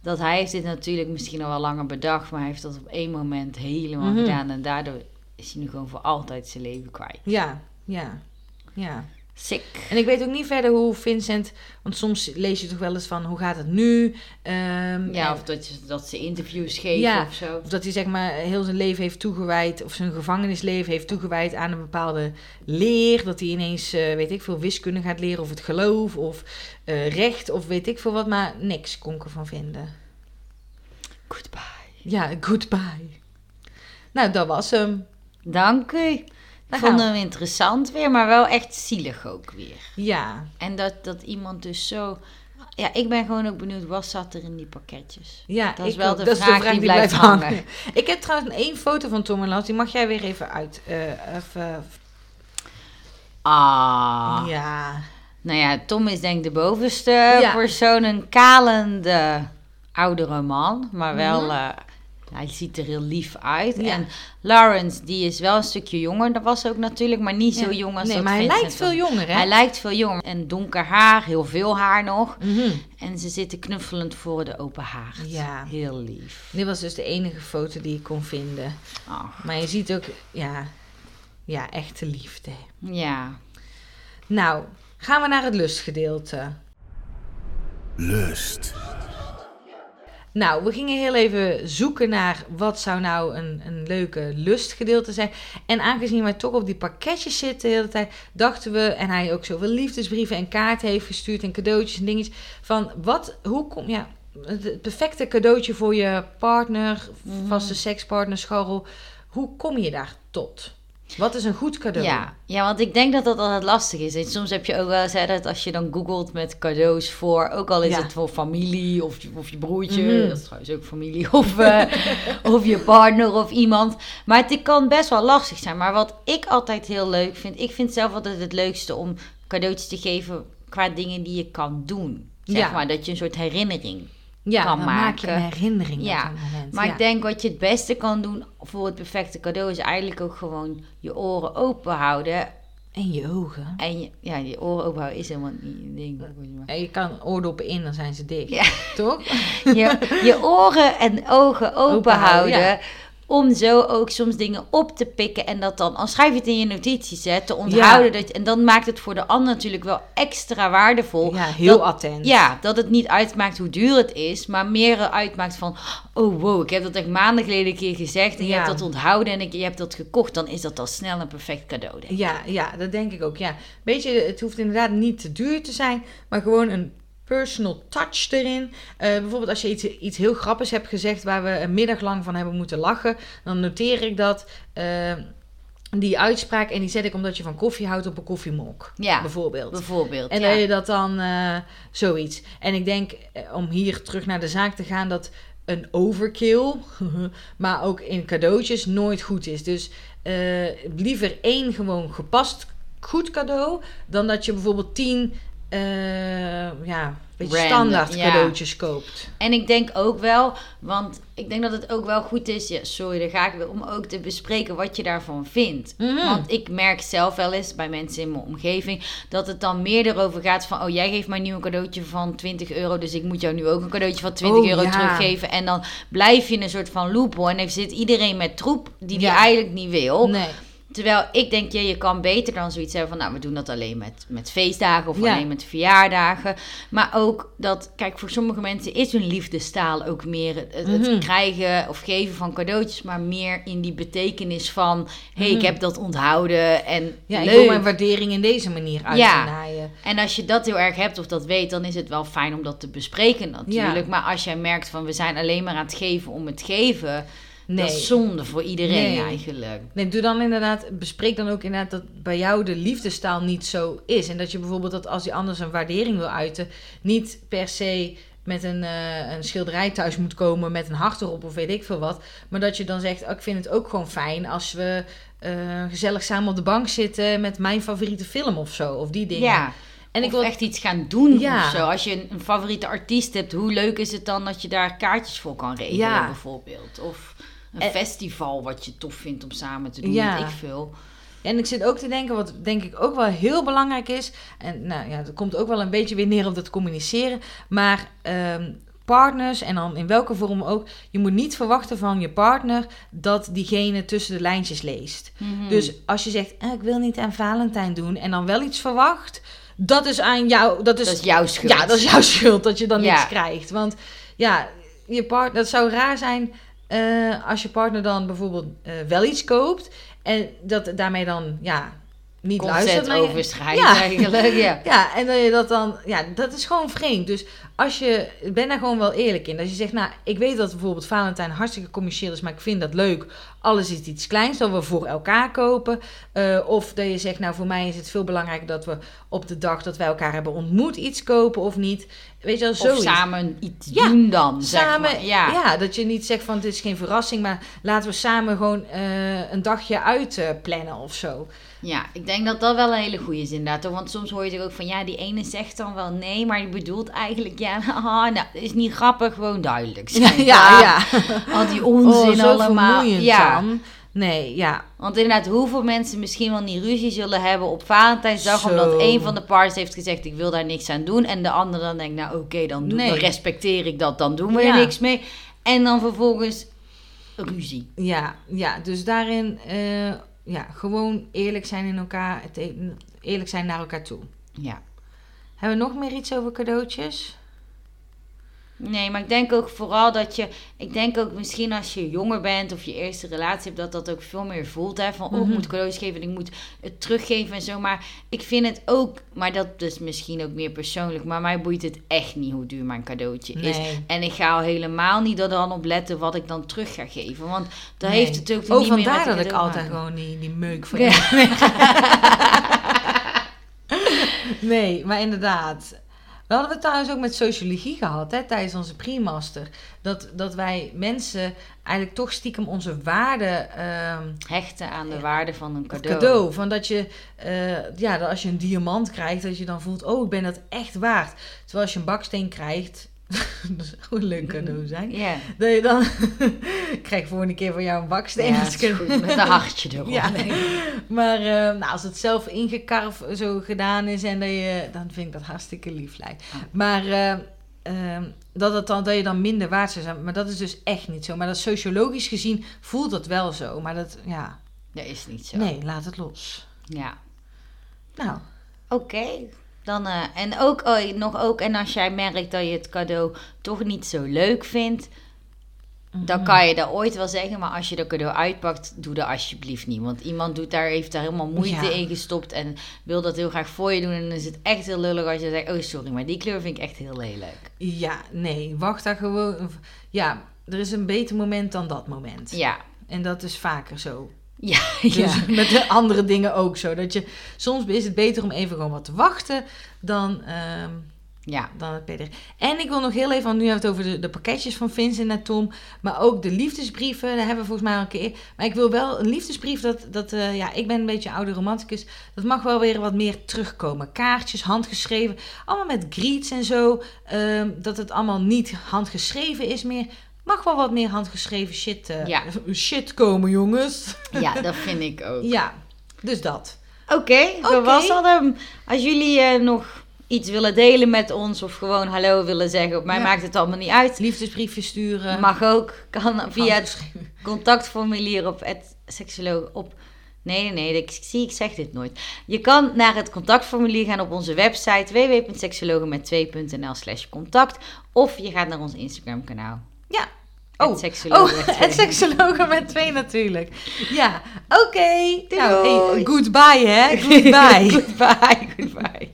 [0.00, 2.30] Dat hij heeft dit natuurlijk misschien al wel langer bedacht...
[2.30, 4.18] maar hij heeft dat op één moment helemaal Mhm.
[4.18, 4.50] gedaan...
[4.50, 5.02] en daardoor
[5.34, 7.18] is hij nu gewoon voor altijd zijn leven kwijt.
[7.22, 8.18] Ja, ja,
[8.72, 9.04] ja.
[9.40, 9.64] Sick.
[9.90, 13.06] En ik weet ook niet verder hoe Vincent, want soms lees je toch wel eens
[13.06, 14.14] van hoe gaat het nu?
[14.42, 17.22] Ehm, Ja, of dat, je- dat ze interviews geven Ja.
[17.26, 17.56] of zo.
[17.56, 21.54] of dat hij zeg maar heel zijn leven heeft toegewijd, of zijn gevangenisleven heeft toegewijd
[21.54, 22.32] aan een bepaalde
[22.64, 23.24] leer.
[23.24, 26.42] Dat hij ineens, eh, weet ik veel, wiskunde gaat leren, of het geloof, of
[26.84, 29.88] eh, recht, of weet ik veel wat, maar niks kon ik ervan vinden.
[31.28, 31.60] Goodbye.
[32.02, 33.08] Ja, goodbye.
[34.12, 35.06] Nou, dat was hem.
[35.42, 36.24] Dank u.
[36.70, 37.16] Ik Dan vond gaan we.
[37.16, 39.76] hem interessant weer, maar wel echt zielig ook weer.
[39.94, 42.18] Ja, En dat, dat iemand dus zo...
[42.70, 45.44] Ja, ik ben gewoon ook benieuwd, wat zat er in die pakketjes?
[45.46, 47.64] ja Dat is wel de dat is vraag die blijft hangen.
[47.94, 49.66] Ik heb trouwens één foto van Tom en Lans.
[49.66, 50.80] Die mag jij weer even uit.
[50.86, 51.86] eh, even,
[53.42, 54.44] Ah.
[54.46, 55.00] Ja.
[55.40, 57.10] Nou ja, Tom is denk ik de bovenste
[57.40, 57.52] Ja.
[57.54, 58.02] persoon.
[58.04, 59.44] Een kalende
[59.92, 61.52] oudere man, maar wel...
[61.52, 61.68] Eh,
[62.32, 63.76] hij ziet er heel lief uit.
[63.76, 63.92] Ja.
[63.92, 64.06] En
[64.40, 66.32] Lawrence, die is wel een stukje jonger.
[66.32, 67.76] Dat was ook natuurlijk, maar niet zo Ja.
[67.76, 69.32] jong als Nee, dat maar hij Vincent lijkt veel jonger, hè?
[69.32, 70.22] Hij lijkt veel jonger.
[70.22, 72.36] En donker haar, heel veel haar nog.
[72.38, 72.70] Mhm.
[72.98, 75.16] En ze zitten knuffelend voor de open haard.
[75.26, 75.64] Ja.
[75.64, 76.48] Heel lief.
[76.52, 78.74] Dit was dus de enige foto die ik kon vinden.
[79.08, 80.66] Ach, Maar je ziet ook, ja,
[81.44, 82.50] ja, echte liefde.
[82.78, 83.38] ja.
[84.26, 84.64] Nou,
[84.96, 86.52] gaan we naar het lustgedeelte.
[87.96, 88.74] Lust.
[90.38, 95.30] Nou, we gingen heel even zoeken naar wat zou nou een, een leuke lustgedeelte zijn.
[95.66, 99.32] En aangezien wij toch op die pakketjes zitten de hele tijd, dachten we, en hij
[99.32, 103.88] ook zoveel liefdesbrieven en kaarten heeft gestuurd en cadeautjes en dingetjes, van wat, hoe kom,
[103.88, 104.08] ja,
[104.42, 107.08] het perfecte cadeautje voor je partner,
[107.46, 108.86] vaste sekspartner, scharrel,
[109.28, 110.77] hoe kom je daar tot?
[111.16, 112.06] Wat is een goed cadeau?
[112.06, 114.14] Ja, ja, want ik denk dat dat altijd lastig is.
[114.14, 117.10] En soms heb je ook wel eens hè, dat als je dan googelt met cadeaus
[117.10, 118.02] voor, ook al is Ja.
[118.02, 120.28] het voor familie of je, of je broertje, Mhm.
[120.28, 121.82] dat is trouwens ook familie, of, eh,
[122.42, 123.96] of je partner of iemand.
[124.26, 125.76] Maar het kan best wel lastig zijn.
[125.76, 129.14] Maar wat ik altijd heel leuk vind, ik vind zelf altijd het leukste om
[129.48, 132.30] cadeautjes te geven qua dingen die je kan doen.
[132.44, 132.70] Zeg Ja.
[132.70, 134.02] maar, dat je een soort herinnering
[134.42, 135.44] ja kan dan maak je maken.
[135.44, 136.72] een herinnering Ja, op dat moment.
[136.72, 136.92] Maar ja.
[136.92, 140.36] ik denk wat je het beste kan doen voor het perfecte cadeau is eigenlijk ook
[140.36, 142.48] gewoon je oren open houden.
[142.92, 143.74] En je ogen.
[143.76, 146.22] En je, ja, je oren open houden is helemaal niet een ding.
[146.66, 148.48] Ja, je kan oordoppen in, dan zijn ze dicht.
[148.48, 148.64] Ja.
[148.94, 149.22] Toch?
[149.64, 152.58] Je, je oren en ogen open, Open houden, houden.
[152.58, 152.78] ja.
[153.30, 156.46] Om zo ook soms dingen op te pikken en dat dan, al schrijf je het
[156.46, 158.12] in je notities, hè, te onthouden.
[158.12, 161.34] Dat, en dan maakt het voor de ander natuurlijk wel extra waardevol.
[161.34, 162.26] Ja, heel Dat- attent.
[162.26, 165.76] Ja, dat het niet uitmaakt hoe duur het is, maar meer uitmaakt van,
[166.14, 168.56] oh wow, ik heb dat echt maanden geleden een keer gezegd en je Ja.
[168.56, 171.28] hebt dat onthouden en ik, je hebt dat gekocht, dan is dat al snel een
[171.28, 172.00] perfect cadeau.
[172.00, 172.18] denk ik.
[172.18, 173.36] Ja, ja, dat denk ik ook.
[173.36, 173.56] Ja.
[173.84, 176.92] Weet je, het hoeft inderdaad niet te duur te zijn, maar gewoon een
[177.28, 178.72] personal touch erin.
[178.96, 182.24] Eh, bijvoorbeeld als je iets, iets heel grappigs hebt gezegd waar we een middag lang
[182.24, 184.46] van hebben moeten lachen, dan noteer ik dat.
[184.72, 185.12] eh,
[185.90, 188.92] die uitspraak en die zet ik omdat je van koffie houdt op een koffiemok.
[188.96, 189.70] Ja, bijvoorbeeld.
[189.70, 190.30] Bijvoorbeeld.
[190.30, 190.48] En ja.
[190.48, 191.56] dat je dat dan eh,
[191.90, 192.42] zoiets.
[192.60, 193.12] En ik denk,
[193.52, 195.30] om hier terug naar de zaak te gaan, dat
[195.64, 196.74] een overkill,
[197.56, 199.64] maar ook in cadeautjes, nooit goed is.
[199.64, 199.90] Dus
[200.96, 202.66] liever één gewoon gepast
[203.00, 205.34] goed cadeau, dan dat je bijvoorbeeld tien,
[205.68, 208.26] eh, ja, beetje standaard ja.
[208.26, 209.28] cadeautjes koopt.
[209.38, 212.84] En ik denk ook wel, want ik denk dat het ook wel goed is, ja,
[212.84, 215.94] sorry, daar ga ik weer, om ook te bespreken wat je daarvan vindt.
[215.98, 216.14] Mhm.
[216.14, 220.06] Want ik merk zelf wel eens bij mensen in mijn omgeving dat het dan meer
[220.06, 223.22] erover gaat van, oh jij geeft mij nu een cadeautje van 20 euro, dus ik
[223.22, 224.90] moet jou nu ook een cadeautje van 20 Oh, euro ja.
[224.90, 225.50] teruggeven.
[225.50, 228.90] En dan blijf je in een soort van loophole en dan zit iedereen met troep
[228.98, 230.28] die die eigenlijk niet wil.
[230.28, 230.48] Nee.
[231.02, 233.68] Terwijl ik denk, ja, je kan beter dan zoiets hebben van, nou, we doen dat
[233.68, 235.32] alleen met, met feestdagen of Ja.
[235.34, 236.54] alleen met verjaardagen.
[236.90, 241.18] Maar ook dat, kijk, voor sommige mensen is hun liefdestaal ook meer het, Mhm.
[241.18, 244.98] krijgen of geven van cadeautjes, maar meer in die betekenis van,
[245.34, 245.56] hé, hey, Mhm.
[245.56, 247.54] ik heb dat onthouden en Ja, ik leuk.
[247.54, 249.44] wil mijn waardering in deze manier uit Ja.
[249.44, 249.90] te naaien.
[250.04, 252.54] En als je dat heel erg hebt of dat weet, dan is het wel fijn
[252.54, 254.06] om dat te bespreken natuurlijk.
[254.06, 257.26] Maar als jij merkt van, we zijn alleen maar aan het geven om het geven,
[257.68, 257.86] Nee.
[257.86, 259.22] dat is zonde voor iedereen Nee.
[259.22, 259.80] eigenlijk.
[259.92, 264.00] Nee, doe dan inderdaad, bespreek dan ook inderdaad dat bij jou de liefdestaal niet zo
[264.06, 264.28] is.
[264.28, 266.68] En dat je bijvoorbeeld dat als die anders een waardering wil uiten,
[267.00, 271.44] niet per se met een, eh, een schilderij thuis moet komen met een hart erop
[271.44, 272.22] of weet ik veel wat.
[272.48, 275.04] Maar dat je dan zegt, oh, ik vind het ook gewoon fijn als we
[275.38, 275.52] eh,
[275.90, 278.94] gezellig samen op de bank zitten met mijn favoriete film of zo.
[278.94, 279.42] Of die dingen.
[279.48, 279.72] Ja.
[280.12, 281.64] En ik wil echt iets gaan doen Ja.
[281.64, 281.86] of zo.
[281.90, 284.96] Als je een, een favoriete artiest hebt, hoe leuk is het dan dat je daar
[284.96, 286.26] kaartjes voor kan regelen Ja.
[286.26, 287.00] bijvoorbeeld?
[287.00, 287.34] Of
[287.72, 290.36] een En- festival wat je tof vindt om samen te doen, Ja.
[290.38, 290.92] ik veel.
[291.42, 294.32] En ik zit ook te denken, wat denk ik ook wel heel belangrijk is.
[294.58, 297.40] En nou ja, dat komt ook wel een beetje weer neer op dat communiceren.
[297.68, 298.72] Maar ehm,
[299.04, 303.48] partners, en dan in welke vorm ook, je moet niet verwachten van je partner dat
[303.52, 305.32] diegene tussen de lijntjes leest.
[305.38, 305.68] Mhm.
[305.68, 308.80] Dus als je zegt, eh, ik wil niet aan Valentijn doen, en dan wel iets
[308.80, 309.40] verwacht,
[309.76, 310.82] dat is aan jou.
[310.82, 311.72] Dat is, dat is jouw schuld.
[311.72, 313.12] ja, dat is jouw schuld dat je dan Ja.
[313.14, 313.70] niks krijgt.
[313.70, 313.94] Want
[314.36, 314.68] ja,
[315.06, 316.52] je partner, dat zou raar zijn
[316.88, 319.90] eh, als je partner dan bijvoorbeeld eh, wel iets koopt
[320.22, 321.92] en dat daarmee dan ja
[322.40, 323.94] niet luistert overschrijdt Ja.
[324.00, 324.52] eigenlijk.
[324.54, 324.80] Ja.
[324.84, 327.26] Ja, en dat je dat dan, ja, dat is gewoon vreemd.
[327.26, 327.44] Dus
[327.76, 329.58] als je, ben daar gewoon wel eerlijk in.
[329.60, 332.80] Als je zegt, nou, ik weet dat bijvoorbeeld Valentijn hartstikke commercieel is, maar ik vind
[332.80, 333.26] dat leuk.
[333.60, 336.00] Alles is iets kleins dat we voor elkaar kopen.
[336.32, 338.96] Eh, of dat je zegt, nou, voor mij is het veel belangrijker dat we
[339.28, 342.06] op de dag dat wij elkaar hebben ontmoet iets kopen of niet.
[342.40, 343.02] Weet je wel, Of zoiets.
[343.02, 345.24] samen iets Ja, doen dan, zeg Samen, maar.
[345.24, 345.50] Ja.
[345.52, 345.76] ja.
[345.76, 349.52] dat je niet zegt van het is geen verrassing, maar laten we samen gewoon eh,
[349.52, 351.46] een dagje uit eh, plannen of zo.
[351.80, 353.84] Ja, ik denk dat dat wel een hele goede is inderdaad.
[353.84, 353.92] hoor.
[353.92, 356.58] Want soms hoor je er ook van, ja, die ene zegt dan wel nee, maar
[356.58, 360.44] die bedoelt eigenlijk, ja, haha, nou, is niet grappig, gewoon duidelijk Ja, zijn.
[360.44, 360.98] ja, ja.
[361.58, 363.02] Al die onzin Oh, zo allemaal.
[363.02, 363.80] Ja, dan.
[364.12, 364.84] Nee, ja.
[364.96, 368.68] want inderdaad, hoeveel mensen misschien wel niet ruzie zullen hebben op Valentijnsdag, Zo.
[368.68, 371.24] omdat een van de partners heeft gezegd, ik wil daar niks aan doen.
[371.24, 373.08] En de andere dan denkt, nou oké, dan, doe- Nee.
[373.08, 374.68] dan respecteer ik dat, dan doen we Ja.
[374.68, 375.20] er niks mee.
[375.62, 376.66] En dan vervolgens
[377.36, 377.86] ruzie.
[377.96, 379.76] Ja, ja, dus daarin eh,
[380.48, 382.44] ja, gewoon eerlijk zijn in elkaar,
[383.20, 384.18] eerlijk zijn naar elkaar toe.
[384.52, 384.82] Ja.
[385.54, 387.37] Hebben we nog meer iets over cadeautjes?
[388.80, 390.48] Nee, maar ik denk ook vooral dat je...
[390.76, 393.76] Ik denk ook misschien als je jonger bent of je eerste relatie hebt...
[393.76, 394.98] dat dat ook veel meer voelt.
[394.98, 395.12] Hè?
[395.12, 395.52] Van, oh, ik Mhm.
[395.52, 396.50] moet cadeautjes geven en ik moet
[396.80, 397.80] het teruggeven en zo.
[397.80, 399.18] Maar ik vind het ook...
[399.32, 401.24] Maar dat is misschien ook meer persoonlijk.
[401.24, 403.76] Maar mij boeit het echt niet hoe duur mijn cadeautje is.
[404.06, 407.06] En ik ga al helemaal niet er dan op letten wat ik dan terug ga
[407.06, 407.48] geven.
[407.48, 407.66] Want
[407.98, 408.10] Nee.
[408.10, 409.98] heeft het ook Oh, niet meer met vandaar de dat ik altijd maken.
[409.98, 411.10] gewoon die, die meuk van Ja.
[414.60, 416.00] Nee, maar inderdaad.
[416.48, 419.68] We hadden het trouwens ook met sociologie gehad hè, tijdens onze pre-master.
[420.02, 425.76] Dat, dat wij mensen eigenlijk toch stiekem onze waarde ehm, Hechten aan de waarde van
[425.76, 426.52] een cadeau.
[426.52, 430.02] Van dat je, eh, ja, dat als je een diamant krijgt, dat je dan voelt,
[430.02, 431.34] oh, ik ben dat echt waard.
[431.64, 433.08] Terwijl als je een baksteen krijgt,
[433.76, 435.10] dat is ook een leuk cadeau zijn.
[435.10, 436.02] Ja, Dat je dan,
[436.96, 438.52] ik krijg volgende keer van jou een baksteen.
[438.52, 438.64] ja
[438.94, 439.08] goed.
[439.08, 440.08] Met een hartje erop.
[440.08, 440.30] Ja,
[441.06, 445.26] maar eh, nou, als het zelf ingekarf zo gedaan is en dat je, dan vind
[445.26, 446.44] ik dat hartstikke lief lijkt.
[446.52, 446.58] Ja.
[446.70, 447.30] Maar eh,
[447.82, 450.82] ehm, dat, het dan, dat je dan minder waard zou zijn, maar dat is dus
[450.82, 451.36] echt niet zo.
[451.36, 453.80] Maar dat sociologisch gezien voelt dat wel zo.
[453.80, 454.58] Maar dat, ja,
[454.92, 455.56] Dat is niet zo.
[455.56, 456.66] nee, laat het los.
[456.84, 457.18] Ja.
[458.14, 458.38] Nou,
[458.88, 459.26] Oké.
[459.88, 463.34] Dan, eh, en ook, oh, nog ook, en als jij merkt dat je het cadeau
[463.60, 465.08] toch niet zo leuk vindt,
[466.12, 467.58] dan kan je dat ooit wel zeggen.
[467.58, 470.00] Maar als je dat cadeau uitpakt, doe dat alsjeblieft niet.
[470.00, 471.90] Want iemand doet daar, heeft daar helemaal moeite Ja.
[471.90, 474.12] in gestopt en wil dat heel graag voor je doen.
[474.12, 476.60] En dan is het echt heel lullig als je zegt, oh sorry, maar die kleur
[476.60, 477.70] vind ik echt heel lelijk.
[477.76, 479.70] Ja, nee, wacht daar gewoon.
[480.10, 482.50] Ja, er is een beter moment dan dat moment.
[482.50, 482.76] Ja.
[483.06, 484.30] En dat is vaker zo.
[484.60, 485.34] Ja, Dus ja.
[485.48, 486.94] met de andere dingen ook zo.
[486.94, 489.64] Dat je, soms is het beter om even gewoon wat te wachten
[490.00, 490.90] dan, ehm,
[491.40, 491.70] Ja.
[491.76, 492.28] dan het PDF.
[492.58, 494.76] En ik wil nog heel even, want nu hebben we het over de, de pakketjes
[494.76, 495.72] van Vincent en Tom.
[496.00, 498.32] Maar ook de liefdesbrieven, daar hebben we volgens mij al een keer.
[498.56, 501.52] Maar ik wil wel een liefdesbrief, dat, dat eh, ja, ik ben een beetje oude
[501.52, 502.06] romanticus.
[502.34, 504.12] Dat mag wel weer wat meer terugkomen.
[504.12, 505.36] Kaartjes, handgeschreven.
[505.64, 507.02] Allemaal met greets en zo.
[507.24, 510.06] ehm, dat het allemaal niet handgeschreven is meer.
[510.48, 512.42] Mag wel wat meer handgeschreven shit, eh, Ja.
[512.74, 514.14] shit komen, jongens.
[514.40, 515.42] ja, dat vind ik ook.
[515.42, 515.74] Ja,
[516.22, 516.78] dus dat.
[517.08, 517.80] Oké, dat Oké.
[517.82, 518.56] was al hem.
[518.86, 523.04] Als jullie eh, nog iets willen delen met ons of gewoon hallo willen zeggen, op
[523.04, 523.22] mij Ja.
[523.22, 524.18] maakt het allemaal niet uit.
[524.18, 525.40] Liefdesbriefjes sturen.
[525.40, 526.98] Mag ook, kan via het
[527.42, 529.94] contactformulier op het seksoloog op.
[530.42, 532.20] Nee, nee, nee, ik zie, ik zeg dit nooit.
[532.46, 537.78] Je kan naar het contactformulier gaan op onze website www.seksologenmet2.nl slash contact.
[538.12, 539.80] Of je gaat naar ons Instagram kanaal.
[540.08, 540.28] Ja.
[540.78, 542.06] Het Oh, seksologen oh met het twee.
[542.06, 543.68] seksologen met twee natuurlijk.
[544.10, 545.42] Ja, oké.
[545.56, 546.14] Nou, Doei.
[546.14, 547.16] hey, goodbye hè.
[547.22, 547.90] Goodbye.
[547.90, 549.30] goodbye, goodbye.